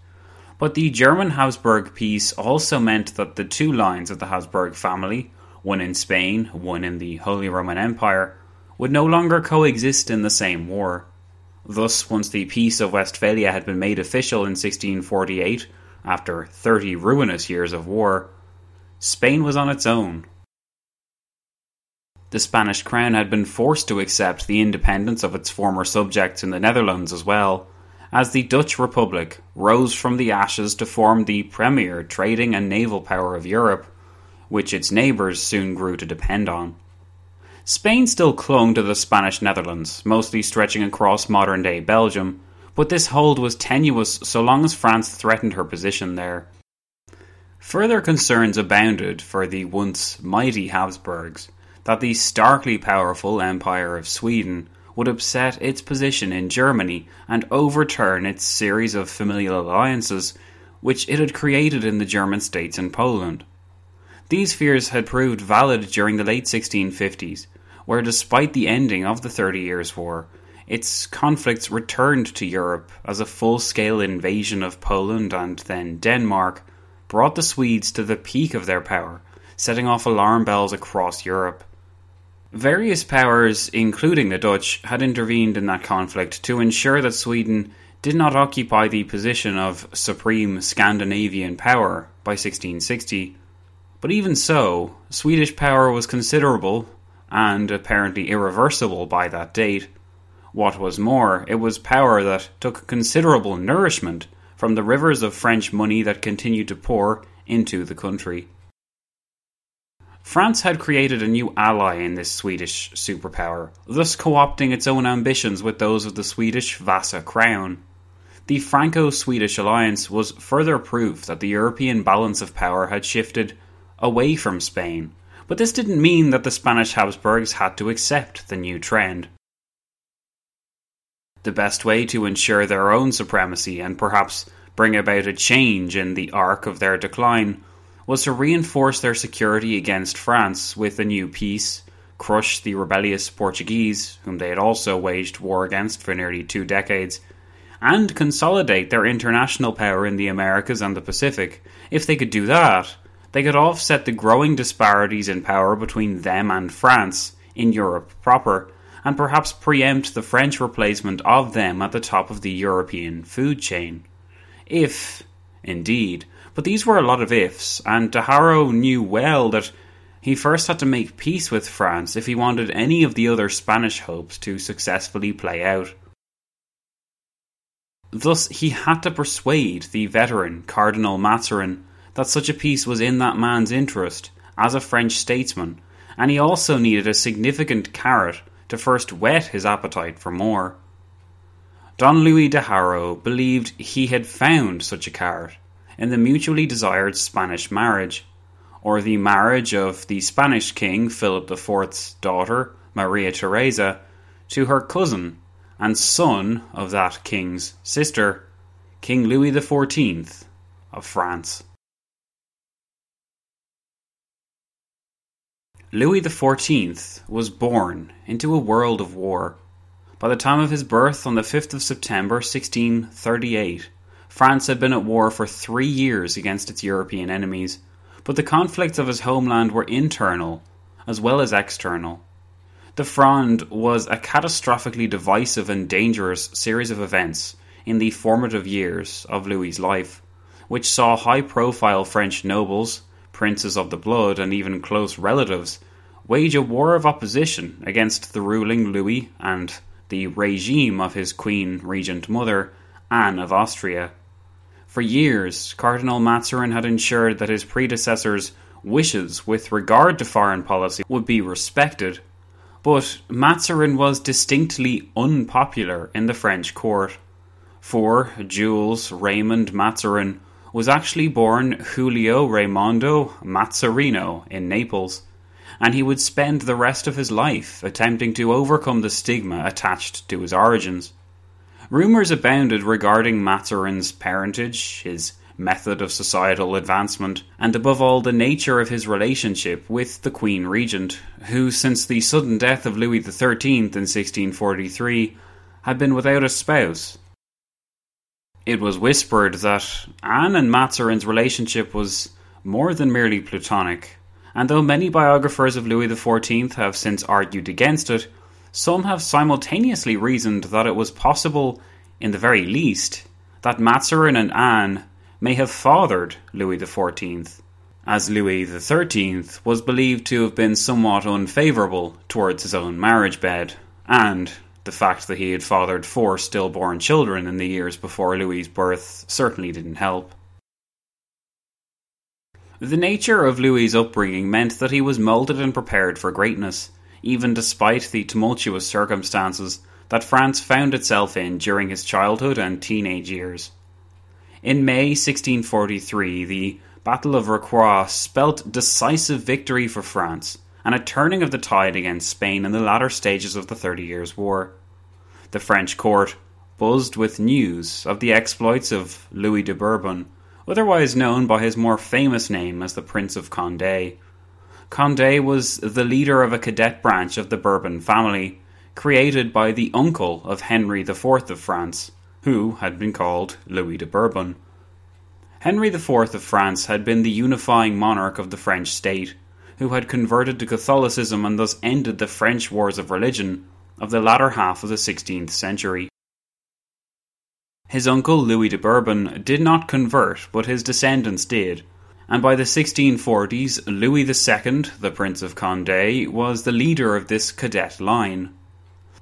But 0.58 0.74
the 0.74 0.90
German 0.90 1.30
Habsburg 1.30 1.94
peace 1.94 2.32
also 2.32 2.80
meant 2.80 3.14
that 3.14 3.36
the 3.36 3.44
two 3.44 3.72
lines 3.72 4.10
of 4.10 4.18
the 4.18 4.26
Habsburg 4.26 4.74
family, 4.74 5.30
one 5.62 5.80
in 5.80 5.94
Spain, 5.94 6.46
one 6.46 6.84
in 6.84 6.98
the 6.98 7.16
Holy 7.16 7.48
Roman 7.48 7.78
Empire, 7.78 8.36
would 8.76 8.92
no 8.92 9.06
longer 9.06 9.40
coexist 9.40 10.10
in 10.10 10.22
the 10.22 10.30
same 10.30 10.68
war. 10.68 11.06
Thus, 11.70 12.08
once 12.08 12.30
the 12.30 12.46
Peace 12.46 12.80
of 12.80 12.94
Westphalia 12.94 13.52
had 13.52 13.66
been 13.66 13.78
made 13.78 13.98
official 13.98 14.40
in 14.40 14.52
1648, 14.52 15.66
after 16.02 16.46
30 16.46 16.96
ruinous 16.96 17.50
years 17.50 17.74
of 17.74 17.86
war, 17.86 18.30
Spain 18.98 19.44
was 19.44 19.54
on 19.54 19.68
its 19.68 19.84
own. 19.84 20.24
The 22.30 22.38
Spanish 22.38 22.82
crown 22.82 23.12
had 23.12 23.28
been 23.28 23.44
forced 23.44 23.88
to 23.88 24.00
accept 24.00 24.46
the 24.46 24.60
independence 24.60 25.22
of 25.22 25.34
its 25.34 25.50
former 25.50 25.84
subjects 25.84 26.42
in 26.42 26.50
the 26.50 26.60
Netherlands 26.60 27.12
as 27.12 27.24
well, 27.24 27.66
as 28.10 28.32
the 28.32 28.42
Dutch 28.42 28.78
Republic 28.78 29.38
rose 29.54 29.92
from 29.92 30.16
the 30.16 30.32
ashes 30.32 30.74
to 30.76 30.86
form 30.86 31.24
the 31.24 31.42
premier 31.42 32.02
trading 32.02 32.54
and 32.54 32.70
naval 32.70 33.02
power 33.02 33.36
of 33.36 33.44
Europe, 33.44 33.86
which 34.48 34.72
its 34.72 34.90
neighbours 34.90 35.42
soon 35.42 35.74
grew 35.74 35.98
to 35.98 36.06
depend 36.06 36.48
on. 36.48 36.76
Spain 37.70 38.06
still 38.06 38.32
clung 38.32 38.72
to 38.72 38.82
the 38.82 38.94
Spanish 38.94 39.42
Netherlands, 39.42 40.02
mostly 40.06 40.40
stretching 40.40 40.82
across 40.82 41.28
modern 41.28 41.60
day 41.60 41.80
Belgium, 41.80 42.40
but 42.74 42.88
this 42.88 43.08
hold 43.08 43.38
was 43.38 43.54
tenuous 43.54 44.14
so 44.22 44.40
long 44.40 44.64
as 44.64 44.72
France 44.72 45.14
threatened 45.14 45.52
her 45.52 45.64
position 45.64 46.14
there. 46.14 46.48
Further 47.58 48.00
concerns 48.00 48.56
abounded 48.56 49.20
for 49.20 49.46
the 49.46 49.66
once 49.66 50.18
mighty 50.22 50.68
Habsburgs 50.68 51.48
that 51.84 52.00
the 52.00 52.14
starkly 52.14 52.78
powerful 52.78 53.38
Empire 53.38 53.98
of 53.98 54.08
Sweden 54.08 54.70
would 54.96 55.06
upset 55.06 55.60
its 55.60 55.82
position 55.82 56.32
in 56.32 56.48
Germany 56.48 57.06
and 57.28 57.44
overturn 57.50 58.24
its 58.24 58.44
series 58.44 58.94
of 58.94 59.10
familial 59.10 59.60
alliances 59.60 60.32
which 60.80 61.06
it 61.06 61.18
had 61.18 61.34
created 61.34 61.84
in 61.84 61.98
the 61.98 62.06
German 62.06 62.40
states 62.40 62.78
and 62.78 62.94
Poland. 62.94 63.44
These 64.30 64.54
fears 64.54 64.88
had 64.88 65.04
proved 65.04 65.42
valid 65.42 65.90
during 65.90 66.16
the 66.16 66.24
late 66.24 66.44
1650s, 66.44 67.46
where 67.88 68.02
despite 68.02 68.52
the 68.52 68.68
ending 68.68 69.06
of 69.06 69.22
the 69.22 69.30
Thirty 69.30 69.60
Years' 69.60 69.96
War, 69.96 70.26
its 70.66 71.06
conflicts 71.06 71.70
returned 71.70 72.26
to 72.34 72.44
Europe 72.44 72.92
as 73.02 73.18
a 73.18 73.24
full 73.24 73.58
scale 73.58 74.02
invasion 74.02 74.62
of 74.62 74.78
Poland 74.78 75.32
and 75.32 75.60
then 75.60 75.96
Denmark 75.96 76.60
brought 77.08 77.34
the 77.34 77.42
Swedes 77.42 77.90
to 77.92 78.04
the 78.04 78.14
peak 78.14 78.52
of 78.52 78.66
their 78.66 78.82
power, 78.82 79.22
setting 79.56 79.86
off 79.86 80.04
alarm 80.04 80.44
bells 80.44 80.74
across 80.74 81.24
Europe. 81.24 81.64
Various 82.52 83.04
powers, 83.04 83.70
including 83.70 84.28
the 84.28 84.36
Dutch, 84.36 84.82
had 84.84 85.00
intervened 85.00 85.56
in 85.56 85.64
that 85.64 85.82
conflict 85.82 86.42
to 86.42 86.60
ensure 86.60 87.00
that 87.00 87.14
Sweden 87.14 87.72
did 88.02 88.14
not 88.14 88.36
occupy 88.36 88.88
the 88.88 89.04
position 89.04 89.56
of 89.56 89.88
supreme 89.94 90.60
Scandinavian 90.60 91.56
power 91.56 92.10
by 92.22 92.32
1660. 92.32 93.34
But 94.02 94.12
even 94.12 94.36
so, 94.36 94.94
Swedish 95.08 95.56
power 95.56 95.90
was 95.90 96.06
considerable 96.06 96.86
and 97.30 97.70
apparently 97.70 98.30
irreversible 98.30 99.06
by 99.06 99.28
that 99.28 99.54
date. 99.54 99.88
What 100.52 100.78
was 100.78 100.98
more, 100.98 101.44
it 101.48 101.56
was 101.56 101.78
power 101.78 102.22
that 102.22 102.48
took 102.60 102.86
considerable 102.86 103.56
nourishment 103.56 104.26
from 104.56 104.74
the 104.74 104.82
rivers 104.82 105.22
of 105.22 105.34
French 105.34 105.72
money 105.72 106.02
that 106.02 106.22
continued 106.22 106.68
to 106.68 106.76
pour 106.76 107.22
into 107.46 107.84
the 107.84 107.94
country. 107.94 108.48
France 110.22 110.60
had 110.60 110.78
created 110.78 111.22
a 111.22 111.28
new 111.28 111.54
ally 111.56 111.94
in 111.96 112.14
this 112.14 112.30
Swedish 112.30 112.90
superpower, 112.92 113.70
thus 113.86 114.14
co 114.14 114.32
opting 114.32 114.72
its 114.72 114.86
own 114.86 115.06
ambitions 115.06 115.62
with 115.62 115.78
those 115.78 116.04
of 116.04 116.16
the 116.16 116.24
Swedish 116.24 116.76
Vasa 116.76 117.22
crown. 117.22 117.82
The 118.46 118.58
Franco 118.58 119.10
Swedish 119.10 119.58
alliance 119.58 120.10
was 120.10 120.32
further 120.32 120.78
proof 120.78 121.26
that 121.26 121.40
the 121.40 121.48
European 121.48 122.02
balance 122.02 122.42
of 122.42 122.54
power 122.54 122.88
had 122.88 123.04
shifted 123.04 123.56
away 123.98 124.36
from 124.36 124.60
Spain, 124.60 125.12
but 125.48 125.56
this 125.56 125.72
didn't 125.72 126.00
mean 126.00 126.30
that 126.30 126.44
the 126.44 126.50
Spanish 126.50 126.92
Habsburgs 126.92 127.52
had 127.52 127.76
to 127.78 127.88
accept 127.88 128.48
the 128.48 128.56
new 128.56 128.78
trend. 128.78 129.28
The 131.42 131.52
best 131.52 131.84
way 131.84 132.04
to 132.06 132.26
ensure 132.26 132.66
their 132.66 132.92
own 132.92 133.12
supremacy 133.12 133.80
and 133.80 133.98
perhaps 133.98 134.48
bring 134.76 134.94
about 134.94 135.26
a 135.26 135.32
change 135.32 135.96
in 135.96 136.14
the 136.14 136.30
arc 136.32 136.66
of 136.66 136.78
their 136.78 136.98
decline 136.98 137.64
was 138.06 138.24
to 138.24 138.32
reinforce 138.32 139.00
their 139.00 139.14
security 139.14 139.76
against 139.76 140.18
France 140.18 140.76
with 140.76 140.98
a 140.98 141.04
new 141.04 141.28
peace, 141.28 141.82
crush 142.18 142.60
the 142.60 142.74
rebellious 142.74 143.30
Portuguese, 143.30 144.18
whom 144.24 144.38
they 144.38 144.50
had 144.50 144.58
also 144.58 144.98
waged 144.98 145.40
war 145.40 145.64
against 145.64 146.02
for 146.02 146.14
nearly 146.14 146.44
two 146.44 146.64
decades, 146.64 147.20
and 147.80 148.14
consolidate 148.14 148.90
their 148.90 149.06
international 149.06 149.72
power 149.72 150.06
in 150.06 150.16
the 150.16 150.28
Americas 150.28 150.82
and 150.82 150.96
the 150.96 151.00
Pacific. 151.00 151.62
If 151.90 152.06
they 152.06 152.16
could 152.16 152.30
do 152.30 152.46
that, 152.46 152.94
they 153.32 153.42
could 153.42 153.56
offset 153.56 154.04
the 154.04 154.12
growing 154.12 154.56
disparities 154.56 155.28
in 155.28 155.42
power 155.42 155.76
between 155.76 156.22
them 156.22 156.50
and 156.50 156.72
France 156.72 157.36
in 157.54 157.72
Europe 157.72 158.12
proper, 158.22 158.70
and 159.04 159.16
perhaps 159.16 159.52
preempt 159.52 160.14
the 160.14 160.22
French 160.22 160.60
replacement 160.60 161.20
of 161.22 161.52
them 161.52 161.82
at 161.82 161.92
the 161.92 162.00
top 162.00 162.30
of 162.30 162.40
the 162.40 162.50
European 162.50 163.22
food 163.22 163.60
chain. 163.60 164.04
If, 164.66 165.22
indeed, 165.62 166.24
but 166.54 166.64
these 166.64 166.84
were 166.84 166.98
a 166.98 167.06
lot 167.06 167.22
of 167.22 167.32
ifs, 167.32 167.80
and 167.86 168.10
De 168.10 168.20
Haro 168.20 168.70
knew 168.70 169.02
well 169.02 169.50
that 169.50 169.70
he 170.20 170.34
first 170.34 170.66
had 170.66 170.80
to 170.80 170.86
make 170.86 171.16
peace 171.16 171.50
with 171.50 171.68
France 171.68 172.16
if 172.16 172.26
he 172.26 172.34
wanted 172.34 172.70
any 172.70 173.04
of 173.04 173.14
the 173.14 173.28
other 173.28 173.48
Spanish 173.48 174.00
hopes 174.00 174.38
to 174.38 174.58
successfully 174.58 175.32
play 175.32 175.62
out. 175.62 175.94
Thus, 178.10 178.48
he 178.48 178.70
had 178.70 179.02
to 179.02 179.10
persuade 179.10 179.84
the 179.84 180.06
veteran 180.06 180.64
Cardinal 180.66 181.18
Mazarin 181.18 181.84
that 182.18 182.26
such 182.26 182.48
a 182.48 182.54
peace 182.54 182.84
was 182.84 183.00
in 183.00 183.18
that 183.18 183.38
man's 183.38 183.70
interest 183.70 184.32
as 184.56 184.74
a 184.74 184.80
French 184.80 185.12
statesman, 185.12 185.80
and 186.16 186.32
he 186.32 186.38
also 186.40 186.76
needed 186.76 187.06
a 187.06 187.14
significant 187.14 187.92
carrot 187.92 188.40
to 188.68 188.76
first 188.76 189.12
whet 189.12 189.46
his 189.46 189.64
appetite 189.64 190.18
for 190.18 190.32
more. 190.32 190.74
Don 191.96 192.24
Louis 192.24 192.48
de 192.48 192.60
Haro 192.60 193.14
believed 193.14 193.68
he 193.80 194.08
had 194.08 194.26
found 194.26 194.82
such 194.82 195.06
a 195.06 195.12
carrot 195.12 195.54
in 195.96 196.10
the 196.10 196.18
mutually 196.18 196.66
desired 196.66 197.16
Spanish 197.16 197.70
marriage, 197.70 198.26
or 198.82 199.00
the 199.00 199.16
marriage 199.16 199.72
of 199.72 200.04
the 200.08 200.20
Spanish 200.20 200.72
king 200.72 201.08
Philip 201.08 201.48
IV's 201.48 202.14
daughter, 202.20 202.74
Maria 202.94 203.30
Theresa, 203.30 204.00
to 204.48 204.66
her 204.66 204.80
cousin 204.80 205.38
and 205.78 205.96
son 205.96 206.64
of 206.72 206.90
that 206.90 207.22
king's 207.22 207.74
sister, 207.84 208.44
King 209.02 209.28
Louis 209.28 209.52
XIV 209.52 210.46
of 210.92 211.06
France. 211.06 211.62
Louis 215.90 216.20
XIV 216.20 217.26
was 217.30 217.48
born 217.48 218.12
into 218.26 218.54
a 218.54 218.58
world 218.58 219.00
of 219.00 219.14
war. 219.14 219.56
By 220.18 220.28
the 220.28 220.36
time 220.36 220.60
of 220.60 220.70
his 220.70 220.84
birth 220.84 221.26
on 221.26 221.34
the 221.34 221.40
5th 221.40 221.72
of 221.72 221.82
September 221.82 222.34
1638, 222.34 223.88
France 224.28 224.66
had 224.66 224.78
been 224.78 224.92
at 224.92 225.06
war 225.06 225.30
for 225.30 225.46
three 225.46 225.86
years 225.86 226.36
against 226.36 226.68
its 226.68 226.82
European 226.82 227.30
enemies, 227.30 227.78
but 228.22 228.36
the 228.36 228.42
conflicts 228.42 228.98
of 228.98 229.06
his 229.06 229.20
homeland 229.20 229.72
were 229.72 229.84
internal 229.84 230.62
as 231.06 231.22
well 231.22 231.40
as 231.40 231.54
external. 231.54 232.22
The 232.96 233.04
Fronde 233.04 233.62
was 233.70 234.06
a 234.08 234.18
catastrophically 234.18 235.08
divisive 235.08 235.70
and 235.70 235.88
dangerous 235.88 236.50
series 236.52 236.90
of 236.90 237.00
events 237.00 237.56
in 237.86 237.96
the 237.96 238.10
formative 238.10 238.66
years 238.66 239.24
of 239.30 239.46
Louis's 239.46 239.80
life, 239.80 240.20
which 240.68 240.90
saw 240.90 241.16
high 241.16 241.40
profile 241.40 242.04
French 242.04 242.44
nobles, 242.44 243.00
princes 243.38 243.78
of 243.78 243.88
the 243.88 243.96
blood, 243.96 244.38
and 244.38 244.52
even 244.52 244.82
close 244.82 245.16
relatives 245.18 245.78
wage 246.26 246.54
a 246.54 246.60
war 246.60 246.94
of 246.94 247.06
opposition 247.06 247.82
against 247.86 248.32
the 248.34 248.42
ruling 248.42 248.92
Louis 248.92 249.30
and 249.40 249.72
the 250.10 250.26
regime 250.26 251.00
of 251.00 251.14
his 251.14 251.32
queen 251.32 251.80
regent 251.82 252.28
mother, 252.28 252.72
Anne 253.10 253.38
of 253.38 253.52
Austria. 253.52 254.10
For 254.86 255.00
years, 255.00 255.72
Cardinal 255.74 256.20
Mazarin 256.20 256.72
had 256.72 256.84
ensured 256.84 257.38
that 257.38 257.48
his 257.48 257.64
predecessor's 257.64 258.52
wishes 258.82 259.46
with 259.46 259.72
regard 259.72 260.18
to 260.18 260.24
foreign 260.24 260.64
policy 260.64 261.04
would 261.08 261.24
be 261.24 261.40
respected 261.40 262.20
but 262.82 263.20
Mazarin 263.28 263.96
was 263.96 264.20
distinctly 264.20 265.10
unpopular 265.16 266.10
in 266.14 266.26
the 266.26 266.34
French 266.34 266.74
court. 266.74 267.18
For 267.80 268.32
Jules 268.46 269.10
Raymond 269.10 269.72
Mazarin 269.72 270.40
was 270.72 270.88
actually 270.88 271.28
born 271.28 271.72
Julio 271.72 272.46
Raimondo 272.46 273.34
Mazzarino 273.42 274.46
in 274.50 274.68
Naples, 274.68 275.22
and 275.80 275.94
he 275.94 276.02
would 276.02 276.20
spend 276.20 276.62
the 276.62 276.76
rest 276.76 277.06
of 277.06 277.16
his 277.16 277.30
life 277.30 277.82
attempting 277.82 278.34
to 278.34 278.52
overcome 278.52 279.00
the 279.00 279.10
stigma 279.10 279.64
attached 279.64 280.28
to 280.28 280.40
his 280.40 280.52
origins. 280.52 281.12
Rumours 281.90 282.30
abounded 282.30 282.82
regarding 282.82 283.42
Mazarin's 283.42 284.12
parentage, 284.12 285.02
his 285.02 285.32
method 285.56 286.00
of 286.00 286.12
societal 286.12 286.76
advancement, 286.76 287.42
and 287.58 287.74
above 287.74 288.00
all 288.00 288.20
the 288.20 288.32
nature 288.32 288.78
of 288.80 288.88
his 288.88 289.08
relationship 289.08 289.88
with 289.88 290.22
the 290.22 290.30
Queen 290.30 290.66
Regent, 290.66 291.18
who, 291.46 291.70
since 291.70 292.06
the 292.06 292.20
sudden 292.20 292.58
death 292.58 292.86
of 292.86 292.96
Louis 292.96 293.20
XIII 293.22 293.78
in 293.78 293.84
1643, 293.84 295.36
had 295.82 295.98
been 295.98 296.14
without 296.14 296.44
a 296.44 296.48
spouse. 296.48 297.18
It 298.68 298.80
was 298.80 298.98
whispered 298.98 299.54
that 299.54 300.06
Anne 300.22 300.54
and 300.54 300.70
Mazarin's 300.70 301.24
relationship 301.24 301.94
was 301.94 302.32
more 302.62 302.92
than 302.92 303.10
merely 303.10 303.40
platonic, 303.40 304.18
and 304.54 304.68
though 304.68 304.82
many 304.82 305.08
biographers 305.08 305.76
of 305.76 305.86
Louis 305.86 306.06
XIV 306.06 306.74
have 306.74 306.94
since 306.94 307.22
argued 307.22 307.70
against 307.70 308.10
it, 308.10 308.28
some 308.70 309.04
have 309.04 309.22
simultaneously 309.22 310.18
reasoned 310.18 310.64
that 310.64 310.86
it 310.86 310.94
was 310.94 311.10
possible, 311.10 311.80
in 312.20 312.32
the 312.32 312.36
very 312.36 312.66
least, 312.66 313.26
that 313.62 313.80
Mazarin 313.80 314.36
and 314.36 314.52
Anne 314.52 315.04
may 315.40 315.54
have 315.54 315.70
fathered 315.70 316.36
Louis 316.52 316.76
XIV, 316.76 317.62
as 318.06 318.28
Louis 318.28 318.66
XIII 318.66 319.44
was 319.64 319.80
believed 319.80 320.26
to 320.26 320.42
have 320.42 320.54
been 320.54 320.76
somewhat 320.76 321.24
unfavourable 321.24 322.18
towards 322.28 322.64
his 322.64 322.74
own 322.74 323.00
marriage 323.00 323.40
bed, 323.40 323.72
and 324.06 324.52
the 324.88 324.92
fact 324.92 325.28
that 325.28 325.36
he 325.36 325.52
had 325.52 325.62
fathered 325.62 326.06
four 326.06 326.38
stillborn 326.38 326.98
children 326.98 327.46
in 327.46 327.58
the 327.58 327.66
years 327.66 327.98
before 327.98 328.38
Louis's 328.38 328.68
birth 328.68 329.26
certainly 329.28 329.70
didn't 329.70 329.96
help. 329.96 330.34
The 332.80 332.96
nature 332.96 333.44
of 333.44 333.60
Louis's 333.60 333.94
upbringing 333.94 334.50
meant 334.50 334.78
that 334.78 334.90
he 334.90 335.02
was 335.02 335.18
moulded 335.18 335.60
and 335.60 335.74
prepared 335.74 336.18
for 336.18 336.32
greatness, 336.32 336.90
even 337.22 337.52
despite 337.52 338.04
the 338.04 338.24
tumultuous 338.24 338.86
circumstances 338.86 339.80
that 340.08 340.24
France 340.24 340.58
found 340.58 340.94
itself 340.94 341.36
in 341.36 341.58
during 341.58 341.90
his 341.90 342.02
childhood 342.02 342.56
and 342.56 342.80
teenage 342.80 343.30
years. 343.30 343.72
In 344.62 344.86
May 344.86 345.08
1643, 345.08 346.46
the 346.46 346.80
Battle 347.04 347.36
of 347.36 347.48
Rocroi 347.48 348.08
spelt 348.08 348.72
decisive 348.72 349.42
victory 349.42 349.86
for 349.86 350.00
France 350.00 350.56
and 350.82 350.94
a 350.94 350.98
turning 350.98 351.42
of 351.42 351.50
the 351.50 351.58
tide 351.58 351.96
against 351.96 352.30
Spain 352.30 352.64
in 352.64 352.72
the 352.72 352.80
latter 352.80 353.10
stages 353.10 353.54
of 353.54 353.66
the 353.66 353.74
Thirty 353.74 354.04
Years' 354.04 354.34
War. 354.34 354.72
The 355.50 355.60
French 355.60 355.96
court, 355.96 356.36
buzzed 356.76 357.16
with 357.16 357.40
news 357.40 358.04
of 358.04 358.20
the 358.20 358.34
exploits 358.34 358.92
of 358.92 359.26
Louis 359.32 359.62
de 359.62 359.74
Bourbon, 359.74 360.26
otherwise 360.68 361.16
known 361.16 361.46
by 361.46 361.62
his 361.62 361.74
more 361.74 361.96
famous 361.96 362.50
name 362.50 362.82
as 362.82 362.92
the 362.92 363.00
Prince 363.00 363.34
of 363.34 363.48
Condé. 363.48 364.16
Condé 364.90 365.42
was 365.42 365.78
the 365.78 366.04
leader 366.04 366.42
of 366.42 366.52
a 366.52 366.58
cadet 366.58 367.02
branch 367.02 367.38
of 367.38 367.48
the 367.48 367.56
Bourbon 367.56 367.98
family, 368.00 368.60
created 368.94 369.50
by 369.50 369.72
the 369.72 369.90
uncle 369.94 370.42
of 370.44 370.60
Henry 370.60 371.00
IV 371.00 371.24
of 371.24 371.58
France, 371.58 372.12
who 372.42 372.72
had 372.72 372.98
been 372.98 373.14
called 373.14 373.56
Louis 373.66 373.96
de 373.96 374.04
Bourbon. 374.04 374.54
Henry 375.60 375.88
IV 375.88 376.10
of 376.10 376.42
France 376.42 376.84
had 376.86 377.06
been 377.06 377.22
the 377.22 377.30
unifying 377.30 377.98
monarch 377.98 378.38
of 378.38 378.50
the 378.50 378.58
French 378.58 378.88
state, 378.88 379.34
who 379.78 379.88
had 379.88 380.08
converted 380.08 380.58
to 380.58 380.66
Catholicism 380.66 381.46
and 381.46 381.58
thus 381.58 381.78
ended 381.82 382.18
the 382.18 382.26
French 382.26 382.70
wars 382.70 382.98
of 382.98 383.10
religion 383.10 383.64
of 384.00 384.10
the 384.10 384.20
latter 384.20 384.50
half 384.50 384.82
of 384.82 384.88
the 384.88 384.96
16th 384.96 385.50
century. 385.50 386.08
His 387.88 388.06
uncle 388.06 388.38
Louis 388.38 388.68
de 388.68 388.76
Bourbon 388.76 389.42
did 389.44 389.60
not 389.60 389.88
convert, 389.88 390.48
but 390.52 390.66
his 390.66 390.82
descendants 390.82 391.44
did, 391.44 391.84
and 392.28 392.42
by 392.42 392.54
the 392.54 392.64
1640s, 392.64 393.86
Louis 393.86 394.22
II, 394.22 394.82
the 395.00 395.10
Prince 395.10 395.40
of 395.40 395.54
Condé, 395.54 396.28
was 396.28 396.64
the 396.64 396.72
leader 396.72 397.16
of 397.16 397.28
this 397.28 397.50
cadet 397.50 397.98
line. 398.00 398.50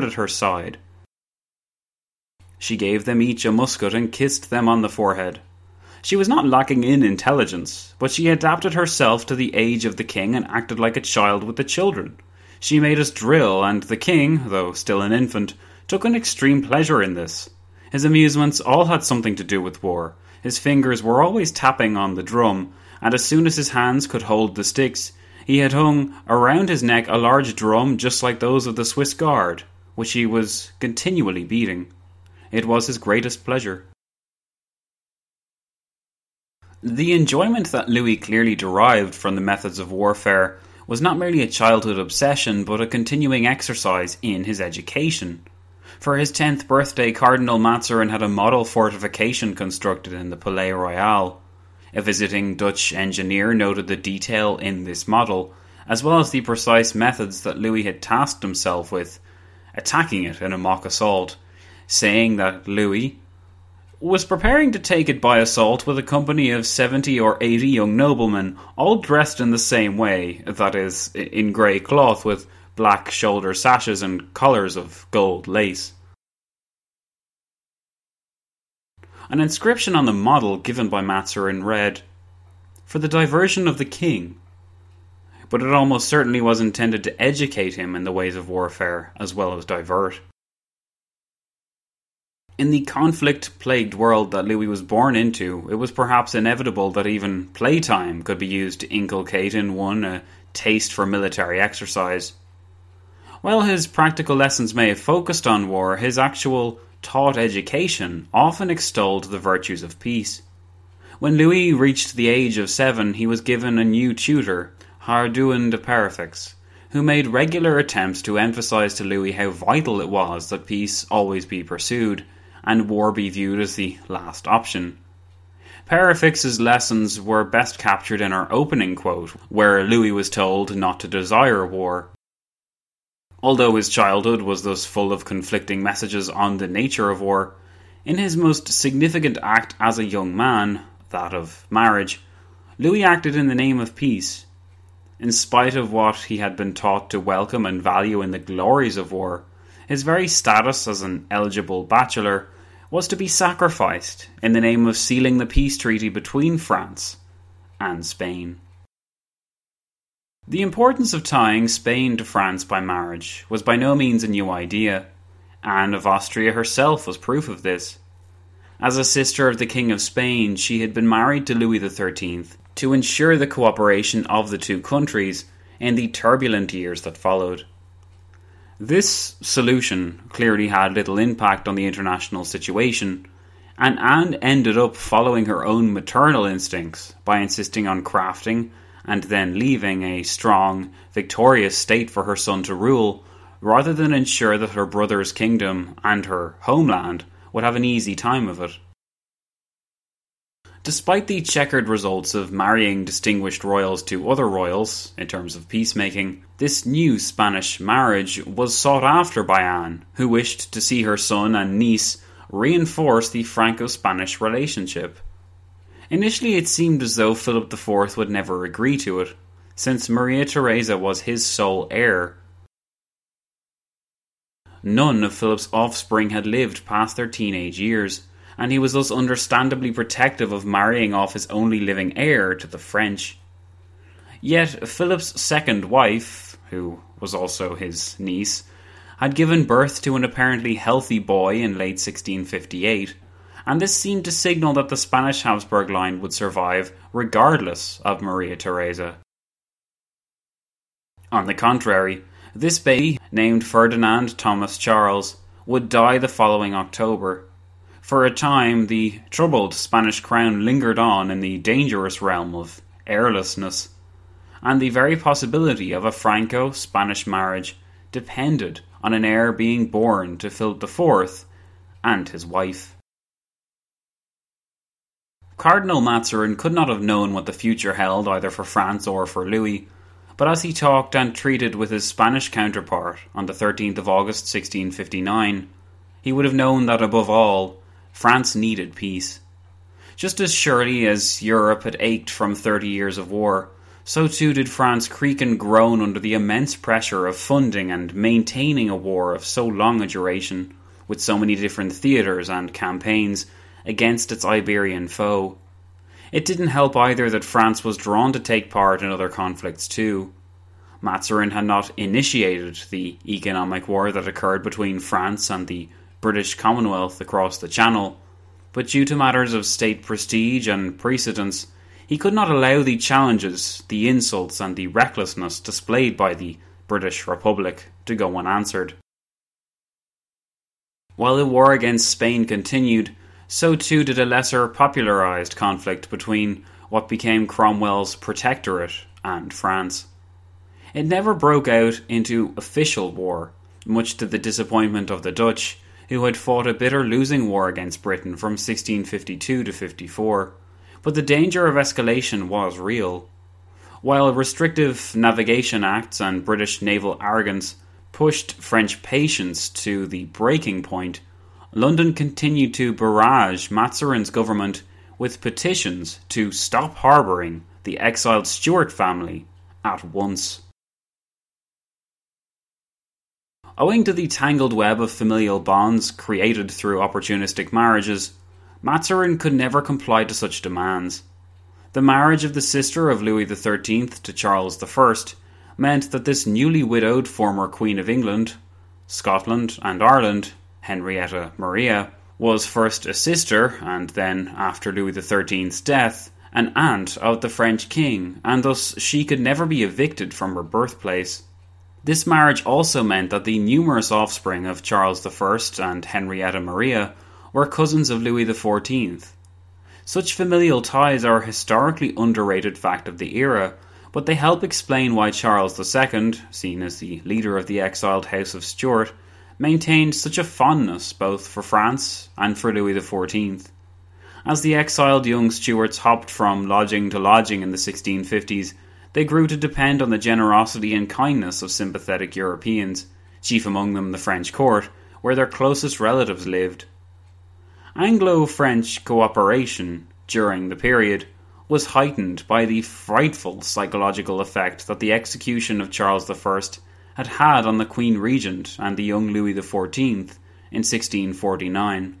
At 0.00 0.14
her 0.14 0.28
side. 0.28 0.78
She 2.58 2.76
gave 2.76 3.04
them 3.04 3.20
each 3.20 3.44
a 3.44 3.52
musket 3.52 3.92
and 3.92 4.12
kissed 4.12 4.48
them 4.48 4.68
on 4.68 4.82
the 4.82 4.88
forehead. 4.88 5.40
She 6.00 6.16
was 6.16 6.28
not 6.28 6.46
lacking 6.46 6.84
in 6.84 7.02
intelligence, 7.02 7.94
but 7.98 8.10
she 8.10 8.28
adapted 8.28 8.74
herself 8.74 9.26
to 9.26 9.34
the 9.34 9.54
age 9.54 9.84
of 9.84 9.96
the 9.96 10.04
king 10.04 10.34
and 10.34 10.46
acted 10.48 10.78
like 10.80 10.96
a 10.96 11.00
child 11.00 11.44
with 11.44 11.56
the 11.56 11.64
children. 11.64 12.16
She 12.60 12.78
made 12.80 13.00
us 13.00 13.10
drill, 13.10 13.64
and 13.64 13.82
the 13.82 13.96
king, 13.96 14.42
though 14.46 14.72
still 14.72 15.02
an 15.02 15.12
infant, 15.12 15.54
took 15.88 16.04
an 16.04 16.14
extreme 16.14 16.62
pleasure 16.62 17.02
in 17.02 17.14
this. 17.14 17.50
His 17.90 18.04
amusements 18.04 18.60
all 18.60 18.84
had 18.84 19.04
something 19.04 19.34
to 19.34 19.44
do 19.44 19.60
with 19.60 19.82
war. 19.82 20.14
His 20.42 20.58
fingers 20.58 21.02
were 21.02 21.22
always 21.22 21.52
tapping 21.52 21.96
on 21.96 22.14
the 22.14 22.22
drum, 22.22 22.72
and 23.00 23.12
as 23.14 23.24
soon 23.24 23.46
as 23.46 23.56
his 23.56 23.70
hands 23.70 24.06
could 24.06 24.22
hold 24.22 24.54
the 24.54 24.64
sticks, 24.64 25.12
he 25.44 25.58
had 25.58 25.72
hung 25.72 26.14
around 26.28 26.68
his 26.68 26.82
neck 26.82 27.08
a 27.08 27.18
large 27.18 27.56
drum 27.56 27.96
just 27.96 28.22
like 28.22 28.38
those 28.38 28.66
of 28.66 28.76
the 28.76 28.84
Swiss 28.84 29.14
Guard, 29.14 29.64
which 29.94 30.12
he 30.12 30.26
was 30.26 30.72
continually 30.80 31.44
beating. 31.44 31.92
It 32.50 32.66
was 32.66 32.86
his 32.86 32.98
greatest 32.98 33.44
pleasure. 33.44 33.84
The 36.82 37.12
enjoyment 37.12 37.70
that 37.72 37.88
Louis 37.88 38.16
clearly 38.16 38.56
derived 38.56 39.14
from 39.14 39.36
the 39.36 39.40
methods 39.40 39.78
of 39.78 39.92
warfare 39.92 40.58
was 40.86 41.00
not 41.00 41.16
merely 41.16 41.40
a 41.42 41.46
childhood 41.46 41.98
obsession, 41.98 42.64
but 42.64 42.80
a 42.80 42.86
continuing 42.86 43.46
exercise 43.46 44.18
in 44.20 44.44
his 44.44 44.60
education. 44.60 45.42
For 46.00 46.16
his 46.16 46.32
tenth 46.32 46.66
birthday, 46.66 47.12
Cardinal 47.12 47.58
Mazarin 47.58 48.10
had 48.10 48.22
a 48.22 48.28
model 48.28 48.64
fortification 48.64 49.54
constructed 49.54 50.12
in 50.12 50.30
the 50.30 50.36
Palais 50.36 50.72
Royal. 50.72 51.40
A 51.94 52.02
visiting 52.02 52.56
Dutch 52.56 52.92
engineer 52.92 53.54
noted 53.54 53.86
the 53.86 53.94
detail 53.94 54.56
in 54.56 54.82
this 54.82 55.06
model, 55.06 55.54
as 55.86 56.02
well 56.02 56.18
as 56.18 56.30
the 56.30 56.40
precise 56.40 56.96
methods 56.96 57.42
that 57.42 57.58
Louis 57.58 57.84
had 57.84 58.02
tasked 58.02 58.42
himself 58.42 58.90
with, 58.90 59.20
attacking 59.74 60.24
it 60.24 60.40
in 60.40 60.52
a 60.52 60.58
mock 60.58 60.84
assault, 60.84 61.36
saying 61.86 62.36
that 62.36 62.68
Louis 62.68 63.18
was 64.02 64.24
preparing 64.24 64.72
to 64.72 64.80
take 64.80 65.08
it 65.08 65.20
by 65.20 65.38
assault 65.38 65.86
with 65.86 65.96
a 65.96 66.02
company 66.02 66.50
of 66.50 66.66
70 66.66 67.20
or 67.20 67.38
80 67.40 67.68
young 67.68 67.96
noblemen, 67.96 68.58
all 68.76 68.96
dressed 68.96 69.40
in 69.40 69.52
the 69.52 69.58
same 69.58 69.96
way, 69.96 70.42
that 70.44 70.74
is, 70.74 71.12
in 71.14 71.52
grey 71.52 71.78
cloth 71.78 72.24
with 72.24 72.46
black 72.74 73.12
shoulder 73.12 73.54
sashes 73.54 74.02
and 74.02 74.34
collars 74.34 74.76
of 74.76 75.06
gold 75.12 75.46
lace. 75.46 75.92
An 79.30 79.40
inscription 79.40 79.94
on 79.94 80.04
the 80.04 80.12
model 80.12 80.56
given 80.58 80.88
by 80.88 81.00
Mazarin 81.00 81.62
read, 81.62 82.02
For 82.84 82.98
the 82.98 83.08
diversion 83.08 83.68
of 83.68 83.78
the 83.78 83.84
king. 83.84 84.40
But 85.52 85.60
it 85.60 85.74
almost 85.74 86.08
certainly 86.08 86.40
was 86.40 86.62
intended 86.62 87.04
to 87.04 87.22
educate 87.22 87.74
him 87.74 87.94
in 87.94 88.04
the 88.04 88.10
ways 88.10 88.36
of 88.36 88.48
warfare 88.48 89.12
as 89.16 89.34
well 89.34 89.52
as 89.58 89.66
divert. 89.66 90.18
In 92.56 92.70
the 92.70 92.80
conflict 92.80 93.58
plagued 93.58 93.92
world 93.92 94.30
that 94.30 94.46
Louis 94.46 94.66
was 94.66 94.80
born 94.80 95.14
into, 95.14 95.68
it 95.70 95.74
was 95.74 95.92
perhaps 95.92 96.34
inevitable 96.34 96.92
that 96.92 97.06
even 97.06 97.48
playtime 97.48 98.22
could 98.22 98.38
be 98.38 98.46
used 98.46 98.80
to 98.80 98.88
inculcate 98.88 99.52
in 99.52 99.74
one 99.74 100.04
a 100.04 100.22
taste 100.54 100.94
for 100.94 101.04
military 101.04 101.60
exercise. 101.60 102.32
While 103.42 103.60
his 103.60 103.86
practical 103.86 104.36
lessons 104.36 104.74
may 104.74 104.88
have 104.88 105.00
focused 105.00 105.46
on 105.46 105.68
war, 105.68 105.98
his 105.98 106.18
actual 106.18 106.80
taught 107.02 107.36
education 107.36 108.26
often 108.32 108.70
extolled 108.70 109.24
the 109.24 109.38
virtues 109.38 109.82
of 109.82 110.00
peace. 110.00 110.40
When 111.18 111.36
Louis 111.36 111.74
reached 111.74 112.16
the 112.16 112.28
age 112.28 112.56
of 112.56 112.70
seven, 112.70 113.12
he 113.12 113.26
was 113.26 113.42
given 113.42 113.78
a 113.78 113.84
new 113.84 114.14
tutor, 114.14 114.72
Hardouin 115.06 115.70
de 115.70 115.78
Perefixe, 115.78 116.54
who 116.90 117.02
made 117.02 117.26
regular 117.26 117.76
attempts 117.76 118.22
to 118.22 118.38
emphasize 118.38 118.94
to 118.94 119.04
Louis 119.04 119.32
how 119.32 119.50
vital 119.50 120.00
it 120.00 120.08
was 120.08 120.48
that 120.50 120.66
peace 120.66 121.04
always 121.10 121.44
be 121.44 121.64
pursued 121.64 122.24
and 122.62 122.88
war 122.88 123.10
be 123.10 123.28
viewed 123.28 123.58
as 123.58 123.74
the 123.74 123.98
last 124.06 124.46
option. 124.46 124.96
Perefixe's 125.86 126.60
lessons 126.60 127.20
were 127.20 127.42
best 127.42 127.80
captured 127.80 128.20
in 128.20 128.32
our 128.32 128.46
opening 128.52 128.94
quote, 128.94 129.30
where 129.48 129.82
Louis 129.82 130.12
was 130.12 130.30
told 130.30 130.76
not 130.76 131.00
to 131.00 131.08
desire 131.08 131.66
war. 131.66 132.10
Although 133.42 133.74
his 133.74 133.88
childhood 133.88 134.42
was 134.42 134.62
thus 134.62 134.84
full 134.84 135.12
of 135.12 135.24
conflicting 135.24 135.82
messages 135.82 136.28
on 136.28 136.58
the 136.58 136.68
nature 136.68 137.10
of 137.10 137.20
war, 137.20 137.56
in 138.04 138.18
his 138.18 138.36
most 138.36 138.68
significant 138.68 139.36
act 139.42 139.74
as 139.80 139.98
a 139.98 140.04
young 140.04 140.36
man, 140.36 140.80
that 141.10 141.34
of 141.34 141.66
marriage, 141.70 142.20
Louis 142.78 143.02
acted 143.02 143.34
in 143.34 143.48
the 143.48 143.56
name 143.56 143.80
of 143.80 143.96
peace. 143.96 144.46
In 145.22 145.30
spite 145.30 145.76
of 145.76 145.92
what 145.92 146.16
he 146.16 146.38
had 146.38 146.56
been 146.56 146.74
taught 146.74 147.10
to 147.10 147.20
welcome 147.20 147.64
and 147.64 147.80
value 147.80 148.22
in 148.22 148.32
the 148.32 148.40
glories 148.40 148.96
of 148.96 149.12
war, 149.12 149.44
his 149.86 150.02
very 150.02 150.26
status 150.26 150.88
as 150.88 151.02
an 151.02 151.24
eligible 151.30 151.84
bachelor 151.84 152.48
was 152.90 153.06
to 153.06 153.14
be 153.14 153.28
sacrificed 153.28 154.28
in 154.42 154.52
the 154.52 154.60
name 154.60 154.84
of 154.84 154.96
sealing 154.96 155.38
the 155.38 155.46
peace 155.46 155.78
treaty 155.78 156.08
between 156.08 156.58
France 156.58 157.18
and 157.80 158.04
Spain. 158.04 158.60
The 160.48 160.62
importance 160.62 161.14
of 161.14 161.22
tying 161.22 161.68
Spain 161.68 162.16
to 162.16 162.24
France 162.24 162.64
by 162.64 162.80
marriage 162.80 163.46
was 163.48 163.62
by 163.62 163.76
no 163.76 163.94
means 163.94 164.24
a 164.24 164.28
new 164.28 164.50
idea. 164.50 165.06
Anne 165.62 165.94
of 165.94 166.04
Austria 166.04 166.50
herself 166.50 167.06
was 167.06 167.16
proof 167.16 167.48
of 167.48 167.62
this. 167.62 168.00
As 168.80 168.98
a 168.98 169.04
sister 169.04 169.48
of 169.48 169.58
the 169.58 169.66
King 169.66 169.92
of 169.92 170.00
Spain, 170.00 170.56
she 170.56 170.80
had 170.80 170.92
been 170.92 171.08
married 171.08 171.46
to 171.46 171.54
Louis 171.54 171.78
XIII 171.78 172.46
to 172.76 172.92
ensure 172.92 173.36
the 173.36 173.46
cooperation 173.46 174.26
of 174.26 174.50
the 174.50 174.58
two 174.58 174.80
countries 174.80 175.44
in 175.80 175.94
the 175.94 176.08
turbulent 176.08 176.72
years 176.72 177.02
that 177.02 177.18
followed. 177.18 177.64
This 178.78 179.36
solution 179.40 180.22
clearly 180.30 180.68
had 180.68 180.94
little 180.94 181.18
impact 181.18 181.68
on 181.68 181.74
the 181.74 181.86
international 181.86 182.44
situation, 182.44 183.26
and 183.78 183.98
Anne 183.98 184.34
ended 184.42 184.76
up 184.76 184.96
following 184.96 185.46
her 185.46 185.64
own 185.64 185.92
maternal 185.92 186.46
instincts 186.46 187.14
by 187.24 187.40
insisting 187.40 187.86
on 187.86 188.04
crafting 188.04 188.70
and 189.04 189.24
then 189.24 189.58
leaving 189.58 190.02
a 190.02 190.22
strong, 190.22 190.92
victorious 191.12 191.76
state 191.76 192.10
for 192.10 192.24
her 192.24 192.36
son 192.36 192.62
to 192.64 192.74
rule, 192.74 193.24
rather 193.60 193.92
than 193.92 194.12
ensure 194.12 194.58
that 194.58 194.70
her 194.70 194.86
brother's 194.86 195.32
kingdom 195.32 195.94
and 196.04 196.26
her 196.26 196.54
homeland 196.60 197.24
would 197.52 197.64
have 197.64 197.76
an 197.76 197.84
easy 197.84 198.14
time 198.14 198.48
of 198.48 198.60
it. 198.60 198.78
Despite 200.84 201.28
the 201.28 201.40
checkered 201.42 201.88
results 201.88 202.34
of 202.34 202.50
marrying 202.50 203.04
distinguished 203.04 203.62
royals 203.62 204.02
to 204.04 204.28
other 204.28 204.48
royals, 204.48 205.12
in 205.16 205.28
terms 205.28 205.54
of 205.54 205.68
peacemaking, 205.68 206.42
this 206.58 206.84
new 206.84 207.20
Spanish 207.20 207.78
marriage 207.78 208.44
was 208.44 208.76
sought 208.76 209.04
after 209.04 209.44
by 209.44 209.62
Anne, 209.62 210.04
who 210.14 210.28
wished 210.28 210.72
to 210.72 210.80
see 210.80 211.02
her 211.02 211.16
son 211.16 211.54
and 211.54 211.78
niece 211.78 212.20
reinforce 212.50 213.30
the 213.30 213.44
Franco 213.44 213.86
Spanish 213.86 214.40
relationship. 214.40 215.20
Initially, 216.10 216.56
it 216.56 216.66
seemed 216.66 217.00
as 217.00 217.14
though 217.14 217.36
Philip 217.36 217.72
IV 217.72 218.16
would 218.16 218.30
never 218.30 218.64
agree 218.64 218.96
to 218.98 219.20
it, 219.20 219.36
since 219.76 220.08
Maria 220.08 220.44
Theresa 220.44 220.98
was 220.98 221.20
his 221.20 221.46
sole 221.46 221.86
heir. 221.92 222.36
None 224.82 225.22
of 225.22 225.32
Philip's 225.32 225.68
offspring 225.72 226.30
had 226.30 226.44
lived 226.44 226.84
past 226.84 227.16
their 227.16 227.28
teenage 227.28 227.78
years 227.78 228.22
and 228.58 228.70
he 228.70 228.78
was 228.78 228.92
thus 228.92 229.10
understandably 229.10 229.92
protective 229.92 230.52
of 230.52 230.64
marrying 230.64 231.14
off 231.14 231.32
his 231.32 231.46
only 231.48 231.80
living 231.80 232.16
heir 232.16 232.54
to 232.54 232.66
the 232.66 232.78
French. 232.78 233.38
Yet 234.40 234.88
Philip's 234.88 235.40
second 235.40 235.84
wife, 235.84 236.58
who 236.70 237.00
was 237.20 237.34
also 237.34 237.74
his 237.74 238.18
niece, 238.18 238.64
had 239.18 239.34
given 239.34 239.64
birth 239.64 240.02
to 240.02 240.16
an 240.16 240.24
apparently 240.24 240.74
healthy 240.74 241.20
boy 241.20 241.56
in 241.56 241.78
late 241.78 242.00
1658, 242.00 243.14
and 243.64 243.80
this 243.80 243.96
seemed 243.96 244.24
to 244.24 244.32
signal 244.32 244.72
that 244.72 244.88
the 244.88 244.96
Spanish 244.96 245.42
Habsburg 245.42 245.90
line 245.90 246.20
would 246.20 246.32
survive 246.32 246.92
regardless 247.12 248.00
of 248.04 248.20
Maria 248.20 248.56
Theresa. 248.56 249.18
On 251.30 251.46
the 251.46 251.54
contrary, 251.54 252.24
this 252.54 252.78
baby, 252.78 253.18
named 253.30 253.64
Ferdinand 253.64 254.36
Thomas 254.36 254.76
Charles, 254.76 255.36
would 255.64 255.88
die 255.88 256.18
the 256.18 256.28
following 256.28 256.74
October, 256.74 257.48
for 258.12 258.26
a 258.26 258.30
time, 258.30 258.88
the 258.88 259.18
troubled 259.30 259.72
Spanish 259.72 260.20
crown 260.20 260.66
lingered 260.66 260.98
on 260.98 261.30
in 261.30 261.40
the 261.40 261.56
dangerous 261.56 262.20
realm 262.20 262.54
of 262.54 262.82
heirlessness, 263.06 263.88
and 264.60 264.82
the 264.82 264.90
very 264.90 265.16
possibility 265.16 265.92
of 265.92 266.04
a 266.04 266.12
Franco 266.12 266.72
Spanish 266.72 267.26
marriage 267.26 267.74
depended 268.10 268.80
on 269.02 269.14
an 269.14 269.24
heir 269.24 269.50
being 269.50 269.86
born 269.86 270.36
to 270.36 270.50
Philip 270.50 270.84
IV 270.84 271.46
and 272.04 272.28
his 272.28 272.44
wife. 272.44 272.94
Cardinal 275.56 276.02
Mazarin 276.02 276.56
could 276.56 276.74
not 276.74 276.90
have 276.90 277.00
known 277.00 277.32
what 277.32 277.46
the 277.46 277.52
future 277.54 277.94
held 277.94 278.28
either 278.28 278.50
for 278.50 278.64
France 278.64 279.06
or 279.06 279.24
for 279.24 279.48
Louis, 279.48 279.88
but 280.36 280.48
as 280.48 280.60
he 280.60 280.74
talked 280.74 281.16
and 281.16 281.34
treated 281.34 281.74
with 281.74 281.88
his 281.88 282.04
Spanish 282.04 282.50
counterpart 282.50 283.20
on 283.34 283.46
the 283.46 283.54
13th 283.54 283.96
of 283.96 284.06
August 284.06 284.54
1659, 284.54 285.70
he 286.20 286.30
would 286.30 286.44
have 286.44 286.52
known 286.52 286.84
that 286.84 287.00
above 287.00 287.30
all, 287.30 287.78
France 288.12 288.54
needed 288.54 288.94
peace. 288.94 289.40
Just 290.14 290.38
as 290.38 290.54
surely 290.54 291.06
as 291.06 291.42
Europe 291.42 291.82
had 291.82 291.96
ached 291.98 292.30
from 292.30 292.54
thirty 292.54 292.88
years 292.88 293.18
of 293.18 293.30
war, 293.30 293.70
so 294.04 294.28
too 294.28 294.52
did 294.52 294.68
France 294.68 295.08
creak 295.08 295.40
and 295.40 295.58
groan 295.58 296.00
under 296.00 296.20
the 296.20 296.34
immense 296.34 296.76
pressure 296.76 297.26
of 297.26 297.36
funding 297.36 297.90
and 297.90 298.14
maintaining 298.14 298.90
a 298.90 298.96
war 298.96 299.34
of 299.34 299.44
so 299.44 299.66
long 299.66 300.00
a 300.02 300.06
duration, 300.06 300.74
with 301.08 301.20
so 301.20 301.38
many 301.38 301.54
different 301.54 301.92
theatres 301.92 302.50
and 302.50 302.72
campaigns, 302.72 303.46
against 303.84 304.30
its 304.30 304.44
Iberian 304.44 305.08
foe. 305.08 305.58
It 306.30 306.44
didn't 306.44 306.68
help 306.68 306.96
either 306.96 307.28
that 307.30 307.44
France 307.44 307.82
was 307.82 307.96
drawn 307.96 308.32
to 308.32 308.40
take 308.40 308.70
part 308.70 309.02
in 309.02 309.10
other 309.10 309.28
conflicts 309.28 309.88
too. 309.88 310.32
Mazarin 311.00 311.50
had 311.50 311.64
not 311.64 311.90
initiated 311.96 312.78
the 312.90 313.18
economic 313.26 313.88
war 313.88 314.12
that 314.12 314.28
occurred 314.28 314.62
between 314.62 315.00
France 315.00 315.50
and 315.50 315.66
the 315.66 315.88
British 316.22 316.54
Commonwealth 316.54 317.20
across 317.20 317.58
the 317.58 317.66
Channel, 317.66 318.16
but 318.72 318.86
due 318.86 319.04
to 319.04 319.16
matters 319.16 319.52
of 319.52 319.66
state 319.66 320.02
prestige 320.02 320.68
and 320.68 320.96
precedence, 320.96 321.66
he 322.06 322.16
could 322.16 322.32
not 322.32 322.48
allow 322.48 322.82
the 322.82 322.96
challenges, 322.96 323.82
the 323.88 324.08
insults, 324.08 324.60
and 324.60 324.76
the 324.76 324.86
recklessness 324.86 325.58
displayed 325.58 326.16
by 326.16 326.32
the 326.32 326.56
British 326.86 327.26
Republic 327.26 327.86
to 328.06 328.14
go 328.14 328.38
unanswered. 328.38 328.94
While 331.16 331.36
the 331.36 331.44
war 331.44 331.72
against 331.72 332.08
Spain 332.08 332.44
continued, 332.44 333.14
so 333.48 333.74
too 333.74 334.04
did 334.04 334.20
a 334.20 334.24
lesser 334.24 334.68
popularised 334.68 335.56
conflict 335.56 336.08
between 336.08 336.64
what 336.88 337.08
became 337.08 337.48
Cromwell's 337.48 338.14
Protectorate 338.14 338.94
and 339.24 339.52
France. 339.52 340.06
It 340.94 341.06
never 341.06 341.34
broke 341.34 341.66
out 341.66 342.00
into 342.08 342.54
official 342.56 343.10
war, 343.10 343.52
much 343.84 344.16
to 344.18 344.26
the 344.26 344.38
disappointment 344.38 345.10
of 345.10 345.22
the 345.22 345.32
Dutch, 345.32 345.78
who 346.12 346.24
had 346.24 346.36
fought 346.36 346.66
a 346.66 346.74
bitter 346.74 347.04
losing 347.04 347.48
war 347.48 347.68
against 347.68 348.02
Britain 348.02 348.36
from 348.36 348.52
1652 348.52 349.64
to 349.64 349.72
54, 349.72 350.52
but 351.02 351.14
the 351.14 351.22
danger 351.22 351.66
of 351.66 351.74
escalation 351.76 352.48
was 352.48 352.78
real. 352.78 353.28
While 354.02 354.34
restrictive 354.34 355.14
navigation 355.14 355.84
acts 355.84 356.20
and 356.20 356.44
British 356.44 356.82
naval 356.82 357.16
arrogance 357.20 357.76
pushed 358.12 358.52
French 358.54 359.02
patience 359.02 359.68
to 359.70 360.06
the 360.06 360.24
breaking 360.26 360.82
point, 360.82 361.20
London 361.72 362.12
continued 362.12 362.74
to 362.74 362.92
barrage 362.92 363.70
Mazarin's 363.70 364.30
government 364.30 364.82
with 365.18 365.40
petitions 365.40 366.20
to 366.28 366.52
stop 366.52 366.96
harbouring 366.96 367.64
the 367.84 367.98
exiled 367.98 368.46
Stuart 368.46 368.92
family 368.92 369.46
at 369.84 370.04
once. 370.04 370.61
Owing 373.78 374.04
to 374.04 374.12
the 374.12 374.26
tangled 374.26 374.74
web 374.74 375.00
of 375.00 375.10
familial 375.10 375.58
bonds 375.58 376.10
created 376.10 376.70
through 376.70 376.98
opportunistic 376.98 377.72
marriages, 377.72 378.34
Mazarin 378.82 379.38
could 379.38 379.54
never 379.54 379.80
comply 379.80 380.24
to 380.24 380.34
such 380.34 380.60
demands. 380.60 381.22
The 381.94 382.02
marriage 382.02 382.44
of 382.44 382.52
the 382.52 382.60
sister 382.60 383.08
of 383.08 383.22
Louis 383.22 383.46
XIII 383.46 384.08
to 384.08 384.32
Charles 384.34 384.82
I 384.82 385.14
meant 385.78 386.10
that 386.10 386.26
this 386.26 386.46
newly 386.46 386.82
widowed 386.82 387.26
former 387.26 387.66
Queen 387.66 387.98
of 387.98 388.10
England, 388.10 388.54
Scotland, 389.06 389.78
and 389.80 390.02
Ireland, 390.02 390.52
Henrietta 390.82 391.52
Maria, 391.56 392.12
was 392.38 392.66
first 392.66 393.06
a 393.06 393.14
sister, 393.14 393.78
and 393.80 394.10
then, 394.10 394.52
after 394.54 394.92
Louis 394.92 395.18
XIII's 395.18 395.80
death, 395.80 396.30
an 396.52 396.72
aunt 396.76 397.16
of 397.16 397.40
the 397.40 397.48
French 397.48 397.88
king, 397.88 398.38
and 398.44 398.62
thus 398.62 399.00
she 399.00 399.24
could 399.24 399.40
never 399.40 399.64
be 399.64 399.82
evicted 399.82 400.34
from 400.34 400.56
her 400.56 400.62
birthplace. 400.62 401.44
This 402.04 402.26
marriage 402.26 402.64
also 402.64 403.04
meant 403.04 403.30
that 403.30 403.44
the 403.44 403.60
numerous 403.60 404.10
offspring 404.10 404.66
of 404.66 404.82
Charles 404.82 405.24
I 405.24 405.58
and 405.78 406.04
Henrietta 406.04 406.60
Maria 406.60 407.14
were 407.52 407.64
cousins 407.64 408.10
of 408.10 408.20
Louis 408.20 408.44
XIV. 408.44 409.28
Such 410.04 410.34
familial 410.34 410.82
ties 410.82 411.24
are 411.24 411.42
a 411.42 411.46
historically 411.46 412.12
underrated 412.16 412.76
fact 412.76 413.06
of 413.06 413.18
the 413.18 413.36
era, 413.36 413.74
but 414.10 414.26
they 414.26 414.34
help 414.34 414.64
explain 414.64 415.14
why 415.14 415.30
Charles 415.30 415.78
II, 415.78 416.32
seen 416.50 416.82
as 416.82 416.98
the 416.98 417.22
leader 417.24 417.56
of 417.56 417.66
the 417.66 417.80
exiled 417.80 418.26
House 418.26 418.54
of 418.54 418.64
Stuart, 418.64 419.12
maintained 419.56 420.16
such 420.16 420.38
a 420.38 420.44
fondness 420.44 421.12
both 421.12 421.46
for 421.46 421.62
France 421.62 422.30
and 422.36 422.58
for 422.58 422.72
Louis 422.72 422.94
XIV. 422.94 423.68
As 424.44 424.62
the 424.62 424.74
exiled 424.74 425.24
young 425.24 425.52
Stuarts 425.52 425.98
hopped 425.98 426.30
from 426.30 426.66
lodging 426.66 427.10
to 427.10 427.20
lodging 427.20 427.62
in 427.62 427.70
the 427.70 427.76
1650s, 427.76 428.74
they 429.12 429.24
grew 429.24 429.46
to 429.46 429.56
depend 429.56 430.00
on 430.00 430.10
the 430.10 430.18
generosity 430.18 430.94
and 430.94 431.08
kindness 431.08 431.62
of 431.62 431.70
sympathetic 431.70 432.34
Europeans, 432.34 433.06
chief 433.40 433.66
among 433.66 433.92
them 433.92 434.12
the 434.12 434.18
French 434.18 434.52
court, 434.52 434.88
where 435.20 435.34
their 435.34 435.46
closest 435.46 436.00
relatives 436.00 436.46
lived. 436.46 436.84
Anglo 437.94 438.46
French 438.46 439.04
cooperation 439.04 440.06
during 440.26 440.68
the 440.68 440.76
period 440.76 441.26
was 441.68 441.86
heightened 441.86 442.46
by 442.46 442.64
the 442.64 442.82
frightful 442.82 443.60
psychological 443.62 444.40
effect 444.40 444.86
that 444.86 445.00
the 445.00 445.12
execution 445.12 445.80
of 445.80 445.90
Charles 445.90 446.30
I 446.30 446.60
had 447.14 447.26
had 447.26 447.66
on 447.66 447.78
the 447.78 447.84
Queen 447.84 448.18
Regent 448.18 448.76
and 448.78 448.96
the 448.96 449.04
young 449.04 449.28
Louis 449.28 449.54
XIV 449.54 450.36
in 450.70 450.80
1649. 450.80 452.16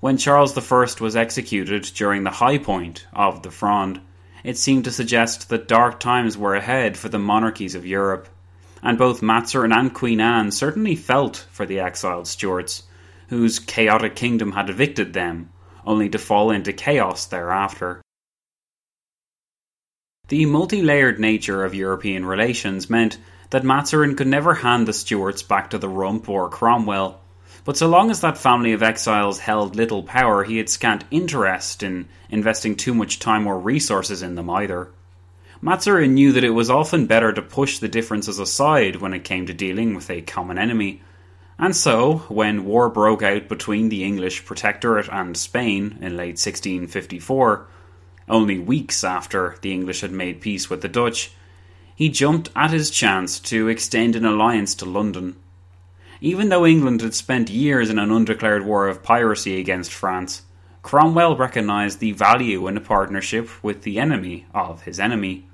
When 0.00 0.16
Charles 0.16 0.58
I 0.58 0.86
was 1.00 1.14
executed 1.14 1.82
during 1.94 2.24
the 2.24 2.30
high 2.30 2.58
point 2.58 3.06
of 3.12 3.42
the 3.42 3.52
Fronde, 3.52 4.00
it 4.44 4.58
seemed 4.58 4.84
to 4.84 4.90
suggest 4.90 5.48
that 5.48 5.68
dark 5.68 6.00
times 6.00 6.36
were 6.36 6.54
ahead 6.54 6.96
for 6.96 7.08
the 7.08 7.18
monarchies 7.18 7.74
of 7.74 7.86
Europe, 7.86 8.28
and 8.82 8.98
both 8.98 9.22
Mazarin 9.22 9.72
and 9.72 9.94
Queen 9.94 10.20
Anne 10.20 10.50
certainly 10.50 10.96
felt 10.96 11.46
for 11.50 11.64
the 11.64 11.78
exiled 11.78 12.26
Stuarts, 12.26 12.82
whose 13.28 13.58
chaotic 13.58 14.16
kingdom 14.16 14.52
had 14.52 14.68
evicted 14.68 15.12
them, 15.12 15.50
only 15.86 16.08
to 16.08 16.18
fall 16.18 16.50
into 16.50 16.72
chaos 16.72 17.26
thereafter. 17.26 18.02
The 20.28 20.46
multi 20.46 20.82
layered 20.82 21.20
nature 21.20 21.64
of 21.64 21.74
European 21.74 22.26
relations 22.26 22.90
meant 22.90 23.18
that 23.50 23.64
Mazarin 23.64 24.16
could 24.16 24.26
never 24.26 24.54
hand 24.54 24.88
the 24.88 24.92
Stuarts 24.92 25.42
back 25.42 25.70
to 25.70 25.78
the 25.78 25.88
Rump 25.88 26.28
or 26.28 26.48
Cromwell, 26.48 27.21
but 27.64 27.76
so 27.76 27.88
long 27.88 28.10
as 28.10 28.20
that 28.20 28.38
family 28.38 28.72
of 28.72 28.82
exiles 28.82 29.38
held 29.38 29.76
little 29.76 30.02
power, 30.02 30.42
he 30.42 30.56
had 30.56 30.68
scant 30.68 31.04
interest 31.10 31.82
in 31.82 32.08
investing 32.28 32.74
too 32.74 32.94
much 32.94 33.18
time 33.18 33.46
or 33.46 33.58
resources 33.58 34.22
in 34.22 34.34
them 34.34 34.50
either. 34.50 34.90
Mazarin 35.60 36.14
knew 36.14 36.32
that 36.32 36.42
it 36.42 36.50
was 36.50 36.70
often 36.70 37.06
better 37.06 37.32
to 37.32 37.40
push 37.40 37.78
the 37.78 37.88
differences 37.88 38.40
aside 38.40 38.96
when 38.96 39.14
it 39.14 39.22
came 39.22 39.46
to 39.46 39.54
dealing 39.54 39.94
with 39.94 40.10
a 40.10 40.22
common 40.22 40.58
enemy. 40.58 41.02
And 41.56 41.76
so, 41.76 42.24
when 42.28 42.64
war 42.64 42.88
broke 42.88 43.22
out 43.22 43.48
between 43.48 43.88
the 43.88 44.02
English 44.02 44.44
Protectorate 44.44 45.08
and 45.08 45.36
Spain 45.36 45.98
in 46.00 46.16
late 46.16 46.40
1654, 46.40 47.68
only 48.28 48.58
weeks 48.58 49.04
after 49.04 49.56
the 49.62 49.72
English 49.72 50.00
had 50.00 50.10
made 50.10 50.40
peace 50.40 50.68
with 50.68 50.82
the 50.82 50.88
Dutch, 50.88 51.30
he 51.94 52.08
jumped 52.08 52.50
at 52.56 52.72
his 52.72 52.90
chance 52.90 53.38
to 53.38 53.68
extend 53.68 54.16
an 54.16 54.24
alliance 54.24 54.74
to 54.76 54.84
London. 54.84 55.36
Even 56.24 56.50
though 56.50 56.64
England 56.64 57.00
had 57.00 57.14
spent 57.14 57.50
years 57.50 57.90
in 57.90 57.98
an 57.98 58.12
undeclared 58.12 58.64
war 58.64 58.86
of 58.86 59.02
piracy 59.02 59.58
against 59.58 59.92
France, 59.92 60.42
Cromwell 60.80 61.36
recognised 61.36 61.98
the 61.98 62.12
value 62.12 62.68
in 62.68 62.76
a 62.76 62.80
partnership 62.80 63.50
with 63.60 63.82
the 63.82 63.98
enemy 63.98 64.46
of 64.54 64.82
his 64.82 65.00
enemy. 65.00 65.48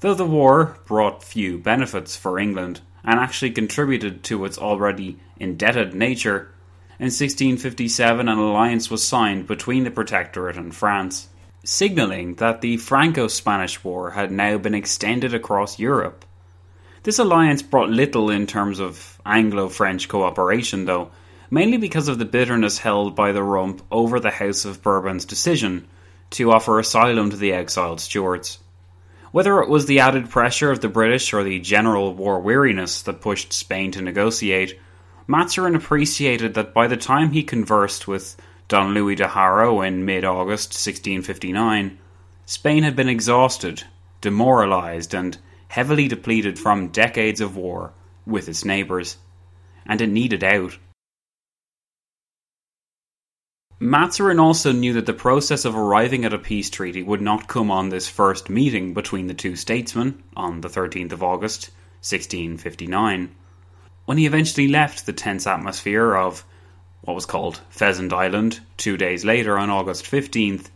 Though 0.00 0.14
the 0.14 0.24
war 0.24 0.78
brought 0.86 1.22
few 1.22 1.58
benefits 1.58 2.16
for 2.16 2.38
England 2.38 2.80
and 3.04 3.20
actually 3.20 3.50
contributed 3.50 4.22
to 4.24 4.46
its 4.46 4.56
already 4.56 5.18
indebted 5.36 5.92
nature, 5.92 6.50
in 6.98 7.12
1657 7.12 8.26
an 8.26 8.38
alliance 8.38 8.90
was 8.90 9.06
signed 9.06 9.46
between 9.46 9.84
the 9.84 9.90
Protectorate 9.90 10.56
and 10.56 10.74
France, 10.74 11.28
signalling 11.62 12.36
that 12.36 12.62
the 12.62 12.78
Franco 12.78 13.28
Spanish 13.28 13.84
War 13.84 14.12
had 14.12 14.32
now 14.32 14.56
been 14.56 14.74
extended 14.74 15.34
across 15.34 15.78
Europe 15.78 16.24
this 17.04 17.18
alliance 17.18 17.60
brought 17.60 17.90
little 17.90 18.30
in 18.30 18.46
terms 18.46 18.80
of 18.80 19.13
Anglo 19.26 19.68
French 19.68 20.08
cooperation, 20.08 20.84
though, 20.84 21.10
mainly 21.50 21.78
because 21.78 22.08
of 22.08 22.18
the 22.18 22.24
bitterness 22.24 22.78
held 22.78 23.16
by 23.16 23.32
the 23.32 23.42
Rump 23.42 23.82
over 23.90 24.20
the 24.20 24.30
House 24.30 24.64
of 24.64 24.82
Bourbon's 24.82 25.24
decision 25.24 25.88
to 26.30 26.52
offer 26.52 26.78
asylum 26.78 27.30
to 27.30 27.36
the 27.36 27.52
exiled 27.52 28.00
Stuarts. 28.00 28.58
Whether 29.32 29.62
it 29.62 29.68
was 29.68 29.86
the 29.86 30.00
added 30.00 30.30
pressure 30.30 30.70
of 30.70 30.80
the 30.80 30.88
British 30.88 31.32
or 31.32 31.42
the 31.42 31.58
general 31.58 32.12
war 32.12 32.38
weariness 32.40 33.02
that 33.02 33.20
pushed 33.20 33.52
Spain 33.52 33.90
to 33.92 34.02
negotiate, 34.02 34.78
Mazarin 35.26 35.74
appreciated 35.74 36.54
that 36.54 36.74
by 36.74 36.86
the 36.86 36.96
time 36.96 37.30
he 37.30 37.42
conversed 37.42 38.06
with 38.06 38.36
Don 38.68 38.92
Louis 38.92 39.14
de 39.14 39.26
Haro 39.26 39.80
in 39.80 40.04
mid 40.04 40.24
August 40.24 40.70
1659, 40.70 41.98
Spain 42.44 42.82
had 42.82 42.94
been 42.94 43.08
exhausted, 43.08 43.84
demoralised, 44.20 45.14
and 45.14 45.38
heavily 45.68 46.08
depleted 46.08 46.58
from 46.58 46.88
decades 46.88 47.40
of 47.40 47.56
war 47.56 47.92
with 48.26 48.48
its 48.48 48.64
neighbours, 48.64 49.16
and 49.86 50.00
it 50.00 50.08
needed 50.08 50.42
out. 50.42 50.78
Mazarin 53.80 54.40
also 54.40 54.72
knew 54.72 54.94
that 54.94 55.04
the 55.04 55.12
process 55.12 55.64
of 55.64 55.76
arriving 55.76 56.24
at 56.24 56.32
a 56.32 56.38
peace 56.38 56.70
treaty 56.70 57.02
would 57.02 57.20
not 57.20 57.48
come 57.48 57.70
on 57.70 57.88
this 57.88 58.08
first 58.08 58.48
meeting 58.48 58.94
between 58.94 59.26
the 59.26 59.34
two 59.34 59.56
statesmen 59.56 60.22
on 60.36 60.60
the 60.60 60.68
13th 60.68 61.12
of 61.12 61.22
August, 61.22 61.70
1659. 62.00 63.34
When 64.06 64.18
he 64.18 64.26
eventually 64.26 64.68
left 64.68 65.06
the 65.06 65.12
tense 65.12 65.46
atmosphere 65.46 66.14
of 66.14 66.44
what 67.02 67.14
was 67.14 67.26
called 67.26 67.60
Pheasant 67.68 68.12
Island 68.12 68.60
two 68.76 68.96
days 68.96 69.24
later 69.24 69.58
on 69.58 69.70
August 69.70 70.04
15th, 70.04 70.70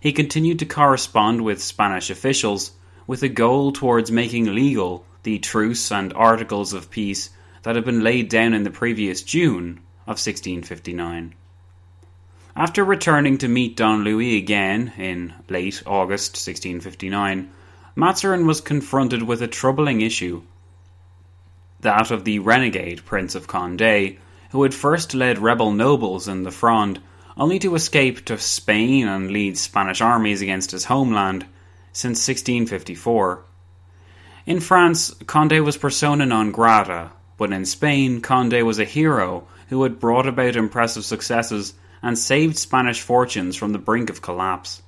he 0.00 0.12
continued 0.12 0.58
to 0.60 0.66
correspond 0.66 1.44
with 1.44 1.62
Spanish 1.62 2.10
officials 2.10 2.72
with 3.06 3.22
a 3.22 3.28
goal 3.28 3.72
towards 3.72 4.10
making 4.10 4.54
legal 4.54 5.04
the 5.28 5.38
truce 5.38 5.92
and 5.92 6.10
articles 6.14 6.72
of 6.72 6.90
peace 6.90 7.28
that 7.62 7.76
had 7.76 7.84
been 7.84 8.02
laid 8.02 8.30
down 8.30 8.54
in 8.54 8.62
the 8.62 8.70
previous 8.70 9.20
June 9.20 9.78
of 10.06 10.16
1659. 10.16 11.34
After 12.56 12.82
returning 12.82 13.36
to 13.36 13.46
meet 13.46 13.76
Don 13.76 14.04
Louis 14.04 14.38
again 14.38 14.94
in 14.96 15.34
late 15.50 15.82
August 15.84 16.32
1659, 16.32 17.50
Mazarin 17.94 18.46
was 18.46 18.62
confronted 18.62 19.22
with 19.22 19.42
a 19.42 19.46
troubling 19.46 20.00
issue 20.00 20.44
that 21.80 22.10
of 22.10 22.24
the 22.24 22.38
renegade 22.38 23.04
Prince 23.04 23.34
of 23.34 23.46
Conde, 23.46 24.16
who 24.52 24.62
had 24.62 24.72
first 24.72 25.12
led 25.12 25.38
rebel 25.38 25.72
nobles 25.72 26.26
in 26.26 26.44
the 26.44 26.50
Fronde, 26.50 27.02
only 27.36 27.58
to 27.58 27.74
escape 27.74 28.24
to 28.24 28.38
Spain 28.38 29.06
and 29.06 29.30
lead 29.30 29.58
Spanish 29.58 30.00
armies 30.00 30.40
against 30.40 30.70
his 30.70 30.86
homeland 30.86 31.44
since 31.92 32.26
1654. 32.26 33.44
In 34.48 34.60
France, 34.60 35.14
Conde 35.26 35.62
was 35.62 35.76
persona 35.76 36.24
non 36.24 36.52
grata, 36.52 37.10
but 37.36 37.52
in 37.52 37.66
Spain, 37.66 38.22
Conde 38.22 38.62
was 38.64 38.78
a 38.78 38.84
hero 38.86 39.46
who 39.68 39.82
had 39.82 40.00
brought 40.00 40.26
about 40.26 40.56
impressive 40.56 41.04
successes 41.04 41.74
and 42.00 42.16
saved 42.16 42.56
Spanish 42.56 43.02
fortunes 43.02 43.56
from 43.56 43.72
the 43.72 43.78
brink 43.78 44.08
of 44.08 44.22
collapse. 44.22 44.80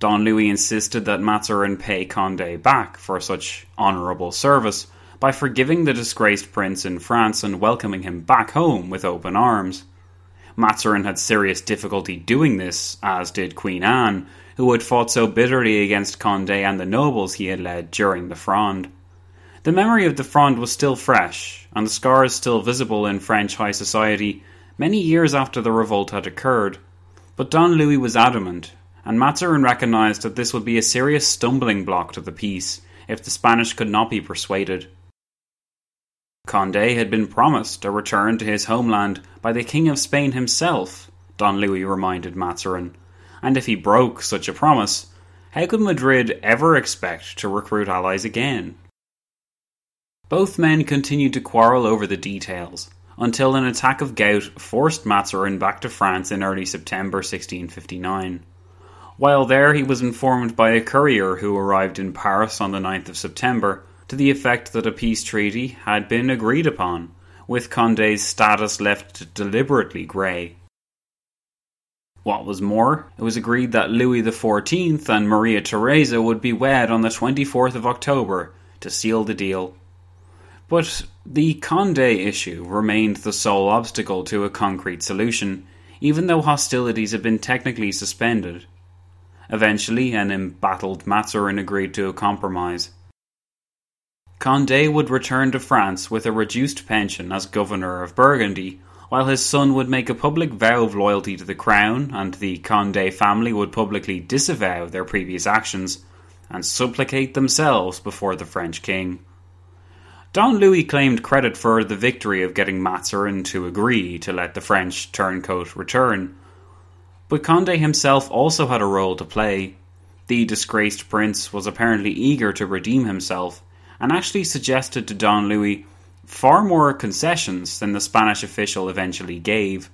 Don 0.00 0.24
Louis 0.24 0.50
insisted 0.50 1.04
that 1.04 1.20
Mazarin 1.20 1.76
pay 1.76 2.04
Conde 2.04 2.60
back 2.60 2.96
for 2.96 3.20
such 3.20 3.68
honourable 3.78 4.32
service 4.32 4.88
by 5.20 5.30
forgiving 5.30 5.84
the 5.84 5.94
disgraced 5.94 6.50
prince 6.50 6.84
in 6.84 6.98
France 6.98 7.44
and 7.44 7.60
welcoming 7.60 8.02
him 8.02 8.22
back 8.22 8.50
home 8.50 8.90
with 8.90 9.04
open 9.04 9.36
arms. 9.36 9.84
Mazarin 10.56 11.04
had 11.04 11.20
serious 11.20 11.60
difficulty 11.60 12.16
doing 12.16 12.56
this, 12.56 12.96
as 13.00 13.30
did 13.30 13.54
Queen 13.54 13.84
Anne, 13.84 14.26
who 14.56 14.70
had 14.72 14.82
fought 14.82 15.10
so 15.10 15.26
bitterly 15.26 15.82
against 15.82 16.18
Conde 16.18 16.50
and 16.50 16.78
the 16.78 16.86
nobles 16.86 17.34
he 17.34 17.46
had 17.46 17.60
led 17.60 17.90
during 17.90 18.28
the 18.28 18.34
Fronde. 18.34 18.90
The 19.64 19.72
memory 19.72 20.06
of 20.06 20.16
the 20.16 20.24
Fronde 20.24 20.58
was 20.58 20.72
still 20.72 20.96
fresh, 20.96 21.68
and 21.72 21.86
the 21.86 21.90
scars 21.90 22.34
still 22.34 22.62
visible 22.62 23.06
in 23.06 23.20
French 23.20 23.56
high 23.56 23.70
society 23.70 24.42
many 24.76 25.00
years 25.00 25.34
after 25.34 25.60
the 25.60 25.70
revolt 25.70 26.10
had 26.10 26.26
occurred. 26.26 26.78
But 27.36 27.50
Don 27.50 27.72
Louis 27.72 27.96
was 27.96 28.16
adamant, 28.16 28.72
and 29.04 29.18
Mazarin 29.18 29.62
recognised 29.62 30.22
that 30.22 30.36
this 30.36 30.52
would 30.52 30.64
be 30.64 30.78
a 30.78 30.82
serious 30.82 31.26
stumbling 31.26 31.84
block 31.84 32.12
to 32.12 32.20
the 32.20 32.32
peace 32.32 32.80
if 33.08 33.22
the 33.22 33.30
Spanish 33.30 33.72
could 33.72 33.88
not 33.88 34.10
be 34.10 34.20
persuaded. 34.20 34.88
Conde 36.46 36.74
had 36.74 37.10
been 37.10 37.28
promised 37.28 37.84
a 37.84 37.90
return 37.90 38.38
to 38.38 38.44
his 38.44 38.64
homeland 38.64 39.20
by 39.40 39.52
the 39.52 39.62
King 39.62 39.88
of 39.88 39.98
Spain 39.98 40.32
himself, 40.32 41.10
Don 41.36 41.58
Louis 41.58 41.84
reminded 41.84 42.34
Mazarin, 42.34 42.96
and 43.42 43.56
if 43.56 43.66
he 43.66 43.74
broke 43.74 44.22
such 44.22 44.48
a 44.48 44.52
promise, 44.52 45.06
how 45.50 45.66
could 45.66 45.80
Madrid 45.80 46.38
ever 46.42 46.76
expect 46.76 47.38
to 47.38 47.48
recruit 47.48 47.88
allies 47.88 48.24
again? 48.24 48.76
Both 50.28 50.58
men 50.58 50.84
continued 50.84 51.34
to 51.34 51.42
quarrel 51.42 51.86
over 51.86 52.06
the 52.06 52.16
details, 52.16 52.88
until 53.18 53.54
an 53.54 53.66
attack 53.66 54.00
of 54.00 54.14
gout 54.14 54.44
forced 54.58 55.04
Mazarin 55.04 55.58
back 55.58 55.82
to 55.82 55.90
France 55.90 56.32
in 56.32 56.42
early 56.42 56.64
September 56.64 57.18
1659. 57.18 58.42
While 59.18 59.44
there, 59.44 59.74
he 59.74 59.82
was 59.82 60.00
informed 60.00 60.56
by 60.56 60.70
a 60.70 60.80
courier 60.80 61.36
who 61.36 61.56
arrived 61.56 61.98
in 61.98 62.14
Paris 62.14 62.62
on 62.62 62.72
the 62.72 62.78
9th 62.78 63.10
of 63.10 63.18
September 63.18 63.84
to 64.08 64.16
the 64.16 64.30
effect 64.30 64.72
that 64.72 64.86
a 64.86 64.92
peace 64.92 65.22
treaty 65.22 65.68
had 65.68 66.08
been 66.08 66.30
agreed 66.30 66.66
upon, 66.66 67.14
with 67.46 67.68
Conde's 67.68 68.22
status 68.22 68.80
left 68.80 69.34
deliberately 69.34 70.06
grey. 70.06 70.56
What 72.22 72.46
was 72.46 72.62
more, 72.62 73.06
it 73.18 73.22
was 73.22 73.36
agreed 73.36 73.72
that 73.72 73.90
Louis 73.90 74.22
XIV 74.22 75.08
and 75.08 75.28
Maria 75.28 75.60
Theresa 75.60 76.22
would 76.22 76.40
be 76.40 76.52
wed 76.52 76.90
on 76.90 77.00
the 77.00 77.08
24th 77.08 77.74
of 77.74 77.86
October 77.86 78.52
to 78.80 78.90
seal 78.90 79.24
the 79.24 79.34
deal. 79.34 79.76
But 80.68 81.04
the 81.26 81.54
Conde 81.54 81.98
issue 81.98 82.64
remained 82.64 83.18
the 83.18 83.32
sole 83.32 83.68
obstacle 83.68 84.22
to 84.24 84.44
a 84.44 84.50
concrete 84.50 85.02
solution, 85.02 85.66
even 86.00 86.28
though 86.28 86.42
hostilities 86.42 87.12
had 87.12 87.22
been 87.22 87.38
technically 87.38 87.90
suspended. 87.90 88.66
Eventually, 89.50 90.14
an 90.14 90.30
embattled 90.30 91.06
Mazarin 91.06 91.58
agreed 91.58 91.92
to 91.94 92.08
a 92.08 92.12
compromise. 92.12 92.90
Conde 94.38 94.94
would 94.94 95.10
return 95.10 95.52
to 95.52 95.60
France 95.60 96.10
with 96.10 96.24
a 96.24 96.32
reduced 96.32 96.86
pension 96.86 97.32
as 97.32 97.46
governor 97.46 98.02
of 98.02 98.14
Burgundy 98.14 98.80
while 99.12 99.26
his 99.26 99.44
son 99.44 99.74
would 99.74 99.90
make 99.90 100.08
a 100.08 100.14
public 100.14 100.50
vow 100.54 100.84
of 100.84 100.94
loyalty 100.94 101.36
to 101.36 101.44
the 101.44 101.54
crown 101.54 102.10
and 102.14 102.32
the 102.32 102.56
Conde 102.56 103.12
family 103.12 103.52
would 103.52 103.70
publicly 103.70 104.18
disavow 104.18 104.86
their 104.86 105.04
previous 105.04 105.46
actions 105.46 106.02
and 106.48 106.64
supplicate 106.64 107.34
themselves 107.34 108.00
before 108.00 108.34
the 108.36 108.46
French 108.46 108.80
king. 108.80 109.18
Don 110.32 110.56
Louis 110.56 110.84
claimed 110.84 111.22
credit 111.22 111.58
for 111.58 111.84
the 111.84 111.94
victory 111.94 112.42
of 112.42 112.54
getting 112.54 112.82
Mazarin 112.82 113.44
to 113.44 113.66
agree 113.66 114.18
to 114.20 114.32
let 114.32 114.54
the 114.54 114.62
French 114.62 115.12
turncoat 115.12 115.76
return. 115.76 116.34
But 117.28 117.42
Conde 117.42 117.68
himself 117.68 118.30
also 118.30 118.66
had 118.66 118.80
a 118.80 118.86
role 118.86 119.16
to 119.16 119.26
play. 119.26 119.76
The 120.28 120.46
disgraced 120.46 121.10
prince 121.10 121.52
was 121.52 121.66
apparently 121.66 122.12
eager 122.12 122.50
to 122.54 122.64
redeem 122.64 123.04
himself 123.04 123.62
and 124.00 124.10
actually 124.10 124.44
suggested 124.44 125.06
to 125.08 125.12
Don 125.12 125.50
Louis 125.50 125.84
far 126.24 126.62
more 126.62 126.92
concessions 126.92 127.78
than 127.78 127.92
the 127.92 128.00
Spanish 128.00 128.42
official 128.42 128.88
eventually 128.88 129.38
gave. 129.38 129.90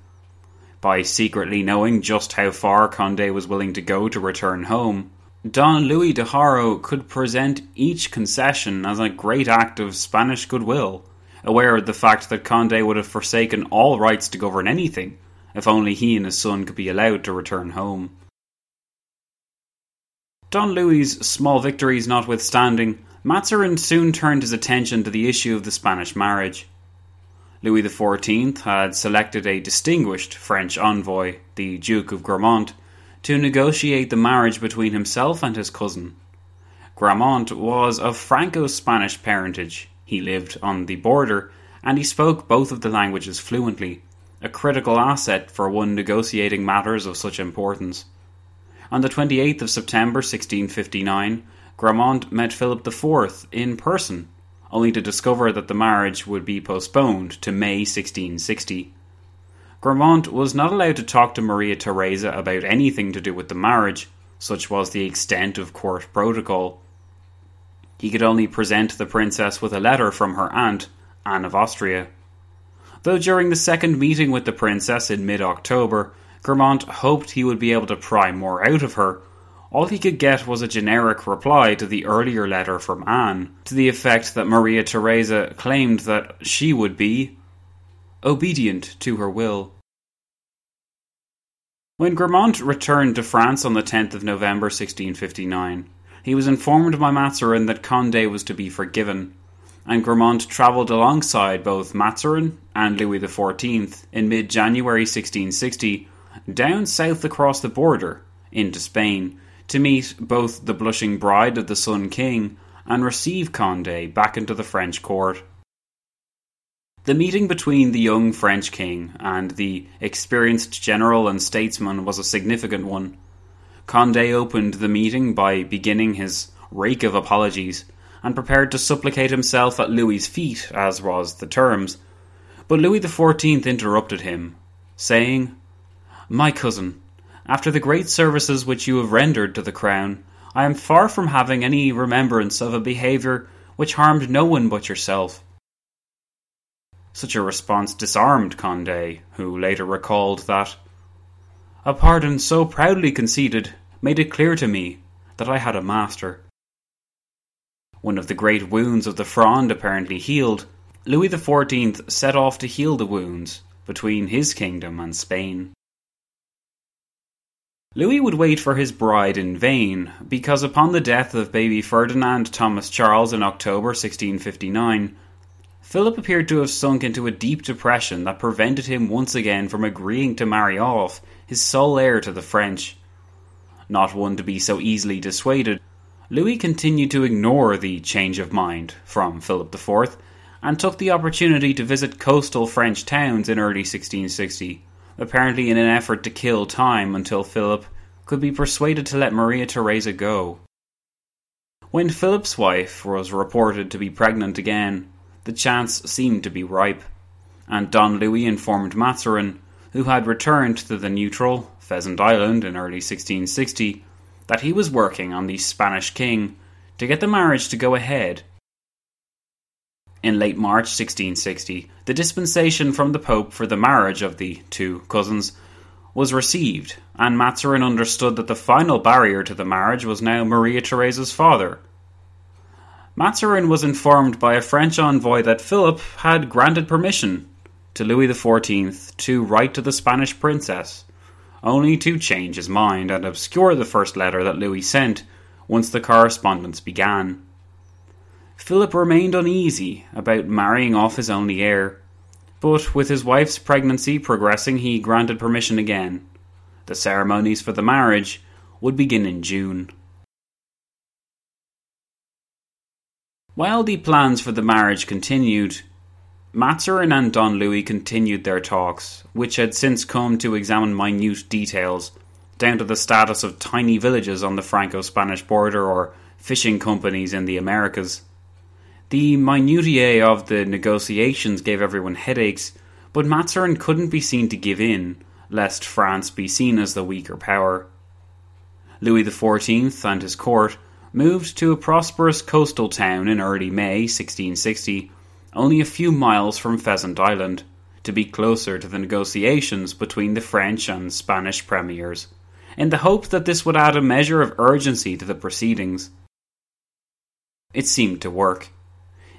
By 0.80 1.02
secretly 1.02 1.62
knowing 1.62 2.02
just 2.02 2.34
how 2.34 2.50
far 2.50 2.88
Conde 2.88 3.32
was 3.32 3.46
willing 3.48 3.72
to 3.72 3.82
go 3.82 4.08
to 4.08 4.20
return 4.20 4.64
home, 4.64 5.10
Don 5.48 5.84
Luis 5.84 6.14
de 6.14 6.24
Haro 6.24 6.78
could 6.78 7.08
present 7.08 7.62
each 7.74 8.10
concession 8.10 8.84
as 8.84 8.98
a 8.98 9.08
great 9.08 9.48
act 9.48 9.80
of 9.80 9.96
Spanish 9.96 10.46
goodwill, 10.46 11.04
aware 11.44 11.76
of 11.76 11.86
the 11.86 11.94
fact 11.94 12.28
that 12.28 12.44
Conde 12.44 12.86
would 12.86 12.96
have 12.96 13.06
forsaken 13.06 13.64
all 13.70 13.98
rights 13.98 14.28
to 14.28 14.38
govern 14.38 14.68
anything 14.68 15.18
if 15.54 15.66
only 15.66 15.94
he 15.94 16.16
and 16.16 16.24
his 16.24 16.38
son 16.38 16.64
could 16.64 16.76
be 16.76 16.88
allowed 16.88 17.24
to 17.24 17.32
return 17.32 17.70
home. 17.70 18.16
Don 20.50 20.70
Louis's 20.70 21.26
small 21.26 21.60
victories 21.60 22.08
notwithstanding, 22.08 23.04
Mazarin 23.28 23.76
soon 23.76 24.12
turned 24.12 24.40
his 24.40 24.54
attention 24.54 25.04
to 25.04 25.10
the 25.10 25.28
issue 25.28 25.54
of 25.54 25.64
the 25.64 25.70
Spanish 25.70 26.16
marriage. 26.16 26.66
Louis 27.62 27.82
XIV 27.82 28.60
had 28.60 28.94
selected 28.94 29.46
a 29.46 29.60
distinguished 29.60 30.34
French 30.34 30.78
envoy, 30.78 31.36
the 31.54 31.76
Duke 31.76 32.10
of 32.10 32.22
Gramont, 32.22 32.72
to 33.24 33.36
negotiate 33.36 34.08
the 34.08 34.16
marriage 34.16 34.62
between 34.62 34.94
himself 34.94 35.42
and 35.42 35.56
his 35.56 35.68
cousin. 35.68 36.16
Gramont 36.96 37.52
was 37.52 37.98
of 37.98 38.16
Franco 38.16 38.66
Spanish 38.66 39.22
parentage. 39.22 39.90
He 40.06 40.22
lived 40.22 40.56
on 40.62 40.86
the 40.86 40.96
border 40.96 41.52
and 41.84 41.98
he 41.98 42.04
spoke 42.04 42.48
both 42.48 42.72
of 42.72 42.80
the 42.80 42.88
languages 42.88 43.38
fluently, 43.38 44.00
a 44.40 44.48
critical 44.48 44.98
asset 44.98 45.50
for 45.50 45.68
one 45.68 45.94
negotiating 45.94 46.64
matters 46.64 47.04
of 47.04 47.18
such 47.18 47.38
importance. 47.38 48.06
On 48.90 49.02
the 49.02 49.10
28th 49.10 49.60
of 49.60 49.68
September 49.68 50.20
1659, 50.20 51.42
Gramont 51.78 52.32
met 52.32 52.52
Philip 52.52 52.84
IV 52.84 53.46
in 53.52 53.76
person, 53.76 54.28
only 54.72 54.90
to 54.90 55.00
discover 55.00 55.52
that 55.52 55.68
the 55.68 55.74
marriage 55.74 56.26
would 56.26 56.44
be 56.44 56.60
postponed 56.60 57.40
to 57.40 57.52
May 57.52 57.78
1660. 57.78 58.92
Gramont 59.80 60.26
was 60.26 60.56
not 60.56 60.72
allowed 60.72 60.96
to 60.96 61.04
talk 61.04 61.36
to 61.36 61.40
Maria 61.40 61.76
Theresa 61.76 62.30
about 62.30 62.64
anything 62.64 63.12
to 63.12 63.20
do 63.20 63.32
with 63.32 63.48
the 63.48 63.54
marriage, 63.54 64.08
such 64.40 64.68
was 64.68 64.90
the 64.90 65.06
extent 65.06 65.56
of 65.56 65.72
court 65.72 66.08
protocol. 66.12 66.82
He 68.00 68.10
could 68.10 68.24
only 68.24 68.48
present 68.48 68.98
the 68.98 69.06
princess 69.06 69.62
with 69.62 69.72
a 69.72 69.78
letter 69.78 70.10
from 70.10 70.34
her 70.34 70.52
aunt, 70.52 70.88
Anne 71.24 71.44
of 71.44 71.54
Austria. 71.54 72.08
Though 73.04 73.18
during 73.18 73.50
the 73.50 73.56
second 73.56 74.00
meeting 74.00 74.32
with 74.32 74.46
the 74.46 74.52
princess 74.52 75.12
in 75.12 75.26
mid 75.26 75.40
October, 75.40 76.12
Gramont 76.42 76.82
hoped 76.82 77.30
he 77.30 77.44
would 77.44 77.60
be 77.60 77.72
able 77.72 77.86
to 77.86 77.96
pry 77.96 78.32
more 78.32 78.68
out 78.68 78.82
of 78.82 78.94
her, 78.94 79.20
all 79.70 79.86
he 79.86 79.98
could 79.98 80.18
get 80.18 80.46
was 80.46 80.62
a 80.62 80.68
generic 80.68 81.26
reply 81.26 81.74
to 81.74 81.86
the 81.86 82.06
earlier 82.06 82.48
letter 82.48 82.78
from 82.78 83.06
Anne, 83.06 83.54
to 83.64 83.74
the 83.74 83.88
effect 83.88 84.34
that 84.34 84.46
Maria 84.46 84.82
Theresa 84.82 85.52
claimed 85.56 86.00
that 86.00 86.36
she 86.40 86.72
would 86.72 86.96
be 86.96 87.36
obedient 88.24 88.96
to 89.00 89.16
her 89.16 89.28
will. 89.28 89.74
When 91.98 92.14
Gramont 92.14 92.64
returned 92.64 93.16
to 93.16 93.22
France 93.22 93.64
on 93.64 93.74
the 93.74 93.82
10th 93.82 94.14
of 94.14 94.24
November 94.24 94.66
1659, 94.66 95.88
he 96.22 96.34
was 96.34 96.46
informed 96.46 96.98
by 96.98 97.10
Mazarin 97.10 97.66
that 97.66 97.82
Conde 97.82 98.30
was 98.30 98.44
to 98.44 98.54
be 98.54 98.70
forgiven, 98.70 99.34
and 99.84 100.04
Gramont 100.04 100.48
travelled 100.48 100.90
alongside 100.90 101.62
both 101.62 101.94
Mazarin 101.94 102.58
and 102.74 102.98
Louis 102.98 103.20
XIV 103.20 104.04
in 104.12 104.28
mid 104.28 104.48
January 104.48 105.02
1660 105.02 106.08
down 106.52 106.86
south 106.86 107.24
across 107.24 107.60
the 107.60 107.68
border 107.68 108.22
into 108.52 108.78
Spain 108.78 109.40
to 109.68 109.78
meet 109.78 110.14
both 110.18 110.64
the 110.64 110.74
blushing 110.74 111.18
bride 111.18 111.58
of 111.58 111.66
the 111.66 111.76
Sun 111.76 112.10
King 112.10 112.56
and 112.86 113.04
receive 113.04 113.52
Conde 113.52 114.12
back 114.14 114.36
into 114.36 114.54
the 114.54 114.64
French 114.64 115.02
court. 115.02 115.42
The 117.04 117.14
meeting 117.14 117.48
between 117.48 117.92
the 117.92 118.00
young 118.00 118.32
French 118.32 118.72
king 118.72 119.14
and 119.18 119.52
the 119.52 119.86
experienced 120.00 120.82
general 120.82 121.28
and 121.28 121.40
statesman 121.40 122.04
was 122.04 122.18
a 122.18 122.24
significant 122.24 122.86
one. 122.86 123.16
Conde 123.86 124.16
opened 124.18 124.74
the 124.74 124.88
meeting 124.88 125.32
by 125.32 125.62
beginning 125.62 126.14
his 126.14 126.50
rake 126.70 127.02
of 127.02 127.14
apologies 127.14 127.86
and 128.22 128.34
prepared 128.34 128.70
to 128.72 128.78
supplicate 128.78 129.30
himself 129.30 129.80
at 129.80 129.90
Louis's 129.90 130.26
feet, 130.26 130.70
as 130.74 131.00
was 131.00 131.36
the 131.36 131.46
terms. 131.46 131.98
But 132.66 132.80
Louis 132.80 133.00
XIV 133.00 133.64
interrupted 133.64 134.20
him, 134.20 134.56
saying, 134.96 135.56
My 136.28 136.50
cousin, 136.50 137.00
after 137.48 137.70
the 137.70 137.80
great 137.80 138.08
services 138.08 138.66
which 138.66 138.86
you 138.86 138.98
have 138.98 139.10
rendered 139.10 139.54
to 139.54 139.62
the 139.62 139.72
crown, 139.72 140.22
I 140.54 140.64
am 140.64 140.74
far 140.74 141.08
from 141.08 141.28
having 141.28 141.64
any 141.64 141.92
remembrance 141.92 142.60
of 142.60 142.74
a 142.74 142.80
behaviour 142.80 143.48
which 143.76 143.94
harmed 143.94 144.28
no 144.28 144.44
one 144.44 144.68
but 144.68 144.88
yourself. 144.88 145.42
Such 147.14 147.34
a 147.34 147.42
response 147.42 147.94
disarmed 147.94 148.58
Conde, 148.58 149.20
who 149.32 149.58
later 149.58 149.84
recalled 149.84 150.40
that 150.40 150.76
a 151.84 151.94
pardon 151.94 152.38
so 152.38 152.66
proudly 152.66 153.12
conceded 153.12 153.72
made 154.02 154.18
it 154.18 154.30
clear 154.30 154.54
to 154.56 154.68
me 154.68 154.98
that 155.38 155.48
I 155.48 155.56
had 155.56 155.74
a 155.74 155.82
master. 155.82 156.40
One 158.02 158.18
of 158.18 158.26
the 158.26 158.34
great 158.34 158.68
wounds 158.68 159.06
of 159.06 159.16
the 159.16 159.24
Fronde 159.24 159.70
apparently 159.70 160.18
healed, 160.18 160.66
Louis 161.06 161.30
XIV 161.30 162.10
set 162.10 162.36
off 162.36 162.58
to 162.58 162.66
heal 162.66 162.96
the 162.96 163.06
wounds 163.06 163.62
between 163.86 164.26
his 164.26 164.52
kingdom 164.52 165.00
and 165.00 165.16
Spain. 165.16 165.72
Louis 167.98 168.20
would 168.20 168.34
wait 168.34 168.60
for 168.60 168.76
his 168.76 168.92
bride 168.92 169.36
in 169.36 169.56
vain, 169.56 170.12
because 170.28 170.62
upon 170.62 170.92
the 170.92 171.00
death 171.00 171.34
of 171.34 171.50
baby 171.50 171.82
Ferdinand 171.82 172.52
Thomas 172.52 172.90
Charles 172.90 173.32
in 173.32 173.42
October 173.42 173.88
1659, 173.88 175.16
Philip 175.80 176.16
appeared 176.16 176.46
to 176.46 176.58
have 176.58 176.70
sunk 176.70 177.02
into 177.02 177.26
a 177.26 177.32
deep 177.32 177.62
depression 177.62 178.22
that 178.22 178.38
prevented 178.38 178.86
him 178.86 179.08
once 179.08 179.34
again 179.34 179.68
from 179.68 179.82
agreeing 179.82 180.36
to 180.36 180.46
marry 180.46 180.78
off 180.78 181.20
his 181.44 181.60
sole 181.60 181.98
heir 181.98 182.20
to 182.20 182.30
the 182.30 182.40
French. 182.40 182.96
Not 183.88 184.14
one 184.14 184.36
to 184.36 184.44
be 184.44 184.60
so 184.60 184.78
easily 184.78 185.18
dissuaded, 185.18 185.80
Louis 186.30 186.56
continued 186.56 187.10
to 187.10 187.24
ignore 187.24 187.76
the 187.76 187.98
change 187.98 188.38
of 188.38 188.52
mind 188.52 188.94
from 189.04 189.40
Philip 189.40 189.74
IV 189.74 190.16
and 190.62 190.78
took 190.78 190.98
the 190.98 191.10
opportunity 191.10 191.74
to 191.74 191.82
visit 191.82 192.20
coastal 192.20 192.68
French 192.68 193.04
towns 193.04 193.48
in 193.48 193.58
early 193.58 193.80
1660 193.80 194.84
apparently 195.18 195.68
in 195.68 195.76
an 195.76 195.88
effort 195.88 196.22
to 196.22 196.30
kill 196.30 196.64
time 196.64 197.14
until 197.14 197.44
Philip 197.44 197.84
could 198.24 198.40
be 198.40 198.52
persuaded 198.52 199.06
to 199.06 199.18
let 199.18 199.32
Maria 199.32 199.66
Theresa 199.66 200.12
go. 200.12 200.60
When 201.90 202.08
Philip's 202.08 202.56
wife 202.56 203.04
was 203.04 203.32
reported 203.32 203.90
to 203.90 203.98
be 203.98 204.10
pregnant 204.10 204.58
again, 204.58 205.10
the 205.44 205.52
chance 205.52 206.02
seemed 206.02 206.44
to 206.44 206.50
be 206.50 206.62
ripe, 206.62 207.02
and 207.66 207.90
Don 207.90 208.18
Louis 208.18 208.46
informed 208.46 208.94
Mazarin, 208.94 209.60
who 209.92 210.04
had 210.04 210.26
returned 210.26 210.78
to 210.78 210.96
the 210.96 211.08
neutral 211.08 211.70
Pheasant 211.80 212.20
Island 212.20 212.64
in 212.64 212.76
early 212.76 213.00
1660, 213.00 214.04
that 214.46 214.60
he 214.60 214.72
was 214.72 214.90
working 214.90 215.32
on 215.32 215.46
the 215.46 215.56
Spanish 215.56 216.10
king 216.10 216.56
to 216.98 217.06
get 217.06 217.20
the 217.20 217.26
marriage 217.26 217.68
to 217.70 217.76
go 217.76 217.94
ahead 217.94 218.42
in 220.22 220.38
late 220.38 220.56
March 220.56 220.86
1660, 220.86 221.90
the 222.04 222.14
dispensation 222.14 222.92
from 222.92 223.12
the 223.12 223.18
Pope 223.18 223.52
for 223.52 223.66
the 223.66 223.76
marriage 223.76 224.22
of 224.22 224.36
the 224.36 224.62
two 224.70 225.00
cousins 225.08 225.52
was 226.14 226.32
received, 226.32 226.96
and 227.16 227.38
Mazarin 227.38 227.82
understood 227.82 228.36
that 228.36 228.48
the 228.48 228.56
final 228.56 228.98
barrier 228.98 229.44
to 229.44 229.54
the 229.54 229.64
marriage 229.64 230.04
was 230.04 230.20
now 230.20 230.42
Maria 230.42 230.80
Theresa's 230.80 231.32
father. 231.32 231.78
Mazarin 233.14 233.68
was 233.68 233.84
informed 233.84 234.38
by 234.38 234.54
a 234.54 234.62
French 234.62 234.98
envoy 234.98 235.42
that 235.42 235.60
Philip 235.60 236.00
had 236.18 236.48
granted 236.48 236.88
permission 236.88 237.48
to 237.94 238.04
Louis 238.04 238.28
XIV 238.28 239.16
to 239.16 239.42
write 239.42 239.74
to 239.74 239.82
the 239.82 239.92
Spanish 239.92 240.38
princess, 240.38 241.04
only 241.62 241.96
to 241.96 242.18
change 242.18 242.56
his 242.56 242.68
mind 242.68 243.10
and 243.10 243.24
obscure 243.24 243.74
the 243.74 243.84
first 243.84 244.16
letter 244.16 244.44
that 244.44 244.58
Louis 244.58 244.82
sent 244.82 245.24
once 245.66 245.90
the 245.90 246.00
correspondence 246.00 246.80
began. 246.80 247.42
Philip 248.58 248.92
remained 248.92 249.34
uneasy 249.34 250.04
about 250.12 250.46
marrying 250.46 250.94
off 250.94 251.16
his 251.16 251.30
only 251.30 251.62
heir, 251.62 252.02
but 252.60 252.94
with 252.94 253.08
his 253.08 253.24
wife's 253.24 253.58
pregnancy 253.58 254.18
progressing, 254.18 254.78
he 254.78 254.98
granted 254.98 255.38
permission 255.38 255.78
again. 255.78 256.26
The 256.86 256.94
ceremonies 256.94 257.62
for 257.62 257.72
the 257.72 257.82
marriage 257.82 258.42
would 258.80 258.96
begin 258.96 259.24
in 259.24 259.42
June. 259.42 259.90
While 263.54 263.84
the 263.84 263.96
plans 263.96 264.40
for 264.40 264.52
the 264.52 264.60
marriage 264.60 265.06
continued, 265.06 265.80
Mazarin 266.52 267.12
and 267.12 267.32
Don 267.32 267.54
Louis 267.54 267.82
continued 267.82 268.44
their 268.44 268.60
talks, 268.60 269.24
which 269.32 269.56
had 269.56 269.74
since 269.74 270.04
come 270.04 270.36
to 270.38 270.54
examine 270.54 270.94
minute 270.94 271.48
details, 271.48 272.12
down 272.58 272.78
to 272.78 272.84
the 272.84 272.96
status 272.96 273.44
of 273.44 273.58
tiny 273.58 273.98
villages 273.98 274.42
on 274.42 274.56
the 274.56 274.62
Franco 274.62 275.00
Spanish 275.00 275.42
border 275.42 275.84
or 275.84 276.12
fishing 276.36 276.78
companies 276.78 277.32
in 277.32 277.46
the 277.46 277.56
Americas. 277.56 278.22
The 279.10 279.36
minutiae 279.36 280.26
of 280.26 280.46
the 280.48 280.64
negotiations 280.64 281.62
gave 281.62 281.80
everyone 281.80 282.14
headaches, 282.14 282.72
but 283.12 283.26
Mazarin 283.26 283.76
couldn't 283.76 284.08
be 284.08 284.20
seen 284.20 284.48
to 284.50 284.56
give 284.56 284.80
in, 284.80 285.22
lest 285.48 285.84
France 285.84 286.30
be 286.30 286.46
seen 286.46 286.78
as 286.78 286.94
the 286.94 287.04
weaker 287.04 287.36
power. 287.36 287.86
Louis 289.00 289.24
XIV 289.24 290.04
and 290.04 290.20
his 290.20 290.36
court 290.36 290.76
moved 291.12 291.56
to 291.58 291.72
a 291.72 291.76
prosperous 291.76 292.42
coastal 292.42 292.88
town 292.88 293.28
in 293.28 293.40
early 293.40 293.70
May 293.70 294.02
1660 294.02 295.10
only 295.54 295.80
a 295.80 295.84
few 295.84 296.12
miles 296.12 296.58
from 296.58 296.78
Pheasant 296.78 297.18
Island, 297.18 297.62
to 298.02 298.12
be 298.12 298.24
closer 298.24 298.78
to 298.78 298.88
the 298.88 298.98
negotiations 298.98 299.94
between 299.94 300.34
the 300.34 300.40
French 300.40 300.88
and 300.88 301.12
Spanish 301.12 301.66
premiers, 301.66 302.28
in 302.76 302.90
the 302.90 302.98
hope 302.98 303.28
that 303.28 303.44
this 303.44 303.64
would 303.64 303.76
add 303.76 303.96
a 303.96 304.02
measure 304.02 304.42
of 304.42 304.54
urgency 304.58 305.16
to 305.16 305.24
the 305.24 305.34
proceedings. 305.34 306.10
It 307.74 307.86
seemed 307.86 308.22
to 308.22 308.30
work. 308.30 308.68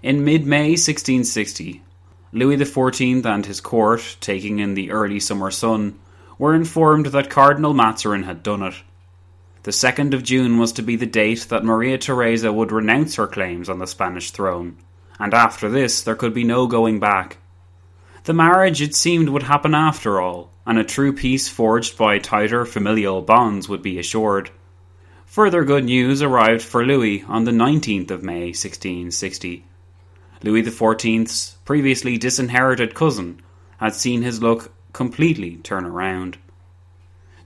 In 0.02 0.24
mid 0.24 0.46
May 0.46 0.72
1660, 0.72 1.84
Louis 2.32 2.58
XIV 2.58 3.26
and 3.26 3.46
his 3.46 3.62
court, 3.62 4.18
taking 4.20 4.60
in 4.60 4.74
the 4.74 4.92
early 4.92 5.20
summer 5.20 5.52
sun, 5.52 6.00
were 6.38 6.56
informed 6.56 7.08
that 7.08 7.30
Cardinal 7.30 7.74
Mazarin 7.74 8.24
had 8.24 8.44
done 8.44 8.64
it. 8.64 8.76
The 9.64 9.72
2nd 9.72 10.14
of 10.14 10.24
June 10.24 10.58
was 10.58 10.72
to 10.74 10.82
be 10.82 10.96
the 10.96 11.06
date 11.06 11.48
that 11.50 11.66
Maria 11.66 11.98
Theresa 11.98 12.54
would 12.54 12.72
renounce 12.72 13.16
her 13.16 13.28
claims 13.28 13.68
on 13.70 13.80
the 13.80 13.88
Spanish 13.88 14.32
throne 14.32 14.78
and 15.20 15.34
after 15.34 15.70
this 15.70 16.02
there 16.02 16.16
could 16.16 16.34
be 16.34 16.46
no 16.46 16.66
going 16.66 17.00
back. 17.00 17.38
The 18.24 18.34
marriage, 18.34 18.82
it 18.82 18.96
seemed, 18.96 19.30
would 19.30 19.44
happen 19.44 19.76
after 19.76 20.22
all, 20.22 20.52
and 20.66 20.78
a 20.78 20.84
true 20.84 21.14
peace 21.14 21.50
forged 21.50 21.98
by 21.98 22.20
tighter 22.20 22.66
familial 22.66 23.22
bonds 23.22 23.68
would 23.68 23.82
be 23.82 24.00
assured. 24.00 24.50
Further 25.26 25.64
good 25.64 25.86
news 25.86 26.22
arrived 26.22 26.62
for 26.62 26.86
Louis 26.86 27.24
on 27.28 27.44
the 27.44 27.52
19th 27.52 28.12
of 28.12 28.24
May 28.24 28.48
1660. 28.48 29.66
Louis 30.42 30.64
XIV's 30.64 31.58
previously 31.66 32.18
disinherited 32.18 32.96
cousin 32.96 33.42
had 33.78 33.94
seen 33.94 34.22
his 34.22 34.42
luck 34.42 34.72
completely 34.94 35.58
turn 35.58 35.86
around. 35.86 36.38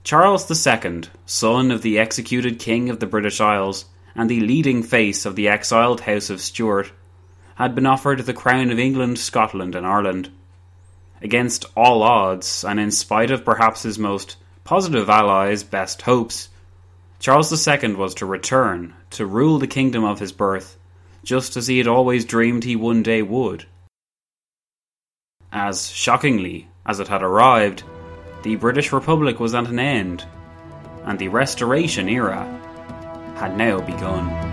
Charles 0.03 0.49
II, 0.67 1.03
son 1.25 1.71
of 1.71 1.81
the 1.81 1.97
executed 1.97 2.59
King 2.59 2.89
of 2.89 2.99
the 2.99 3.07
British 3.07 3.41
Isles 3.41 3.85
and 4.15 4.29
the 4.29 4.41
leading 4.41 4.83
face 4.83 5.25
of 5.25 5.35
the 5.35 5.47
exiled 5.47 6.01
House 6.01 6.29
of 6.29 6.39
Stuart, 6.41 6.91
had 7.55 7.73
been 7.73 7.85
offered 7.85 8.19
the 8.19 8.33
crown 8.33 8.69
of 8.69 8.77
England, 8.77 9.17
Scotland, 9.17 9.73
and 9.75 9.87
Ireland. 9.87 10.29
Against 11.21 11.65
all 11.75 12.03
odds, 12.03 12.63
and 12.63 12.79
in 12.79 12.91
spite 12.91 13.31
of 13.31 13.45
perhaps 13.45 13.83
his 13.83 13.97
most 13.97 14.35
positive 14.63 15.09
allies' 15.09 15.63
best 15.63 16.03
hopes, 16.03 16.49
Charles 17.19 17.67
II 17.67 17.95
was 17.95 18.13
to 18.15 18.25
return 18.25 18.93
to 19.11 19.25
rule 19.25 19.57
the 19.57 19.67
kingdom 19.67 20.03
of 20.03 20.19
his 20.19 20.31
birth, 20.31 20.77
just 21.23 21.57
as 21.57 21.67
he 21.67 21.77
had 21.77 21.87
always 21.87 22.25
dreamed 22.25 22.63
he 22.63 22.75
one 22.75 23.01
day 23.01 23.21
would. 23.21 23.65
As 25.51 25.89
shockingly 25.89 26.67
as 26.85 26.99
it 26.99 27.07
had 27.07 27.23
arrived, 27.23 27.83
the 28.43 28.55
British 28.57 28.91
Republic 28.91 29.39
was 29.39 29.55
at 29.55 29.67
an 29.67 29.79
end, 29.79 30.25
and 31.05 31.17
the 31.17 31.29
Restoration 31.29 32.09
era 32.09 32.43
had 33.37 33.57
now 33.57 33.79
begun. 33.79 34.52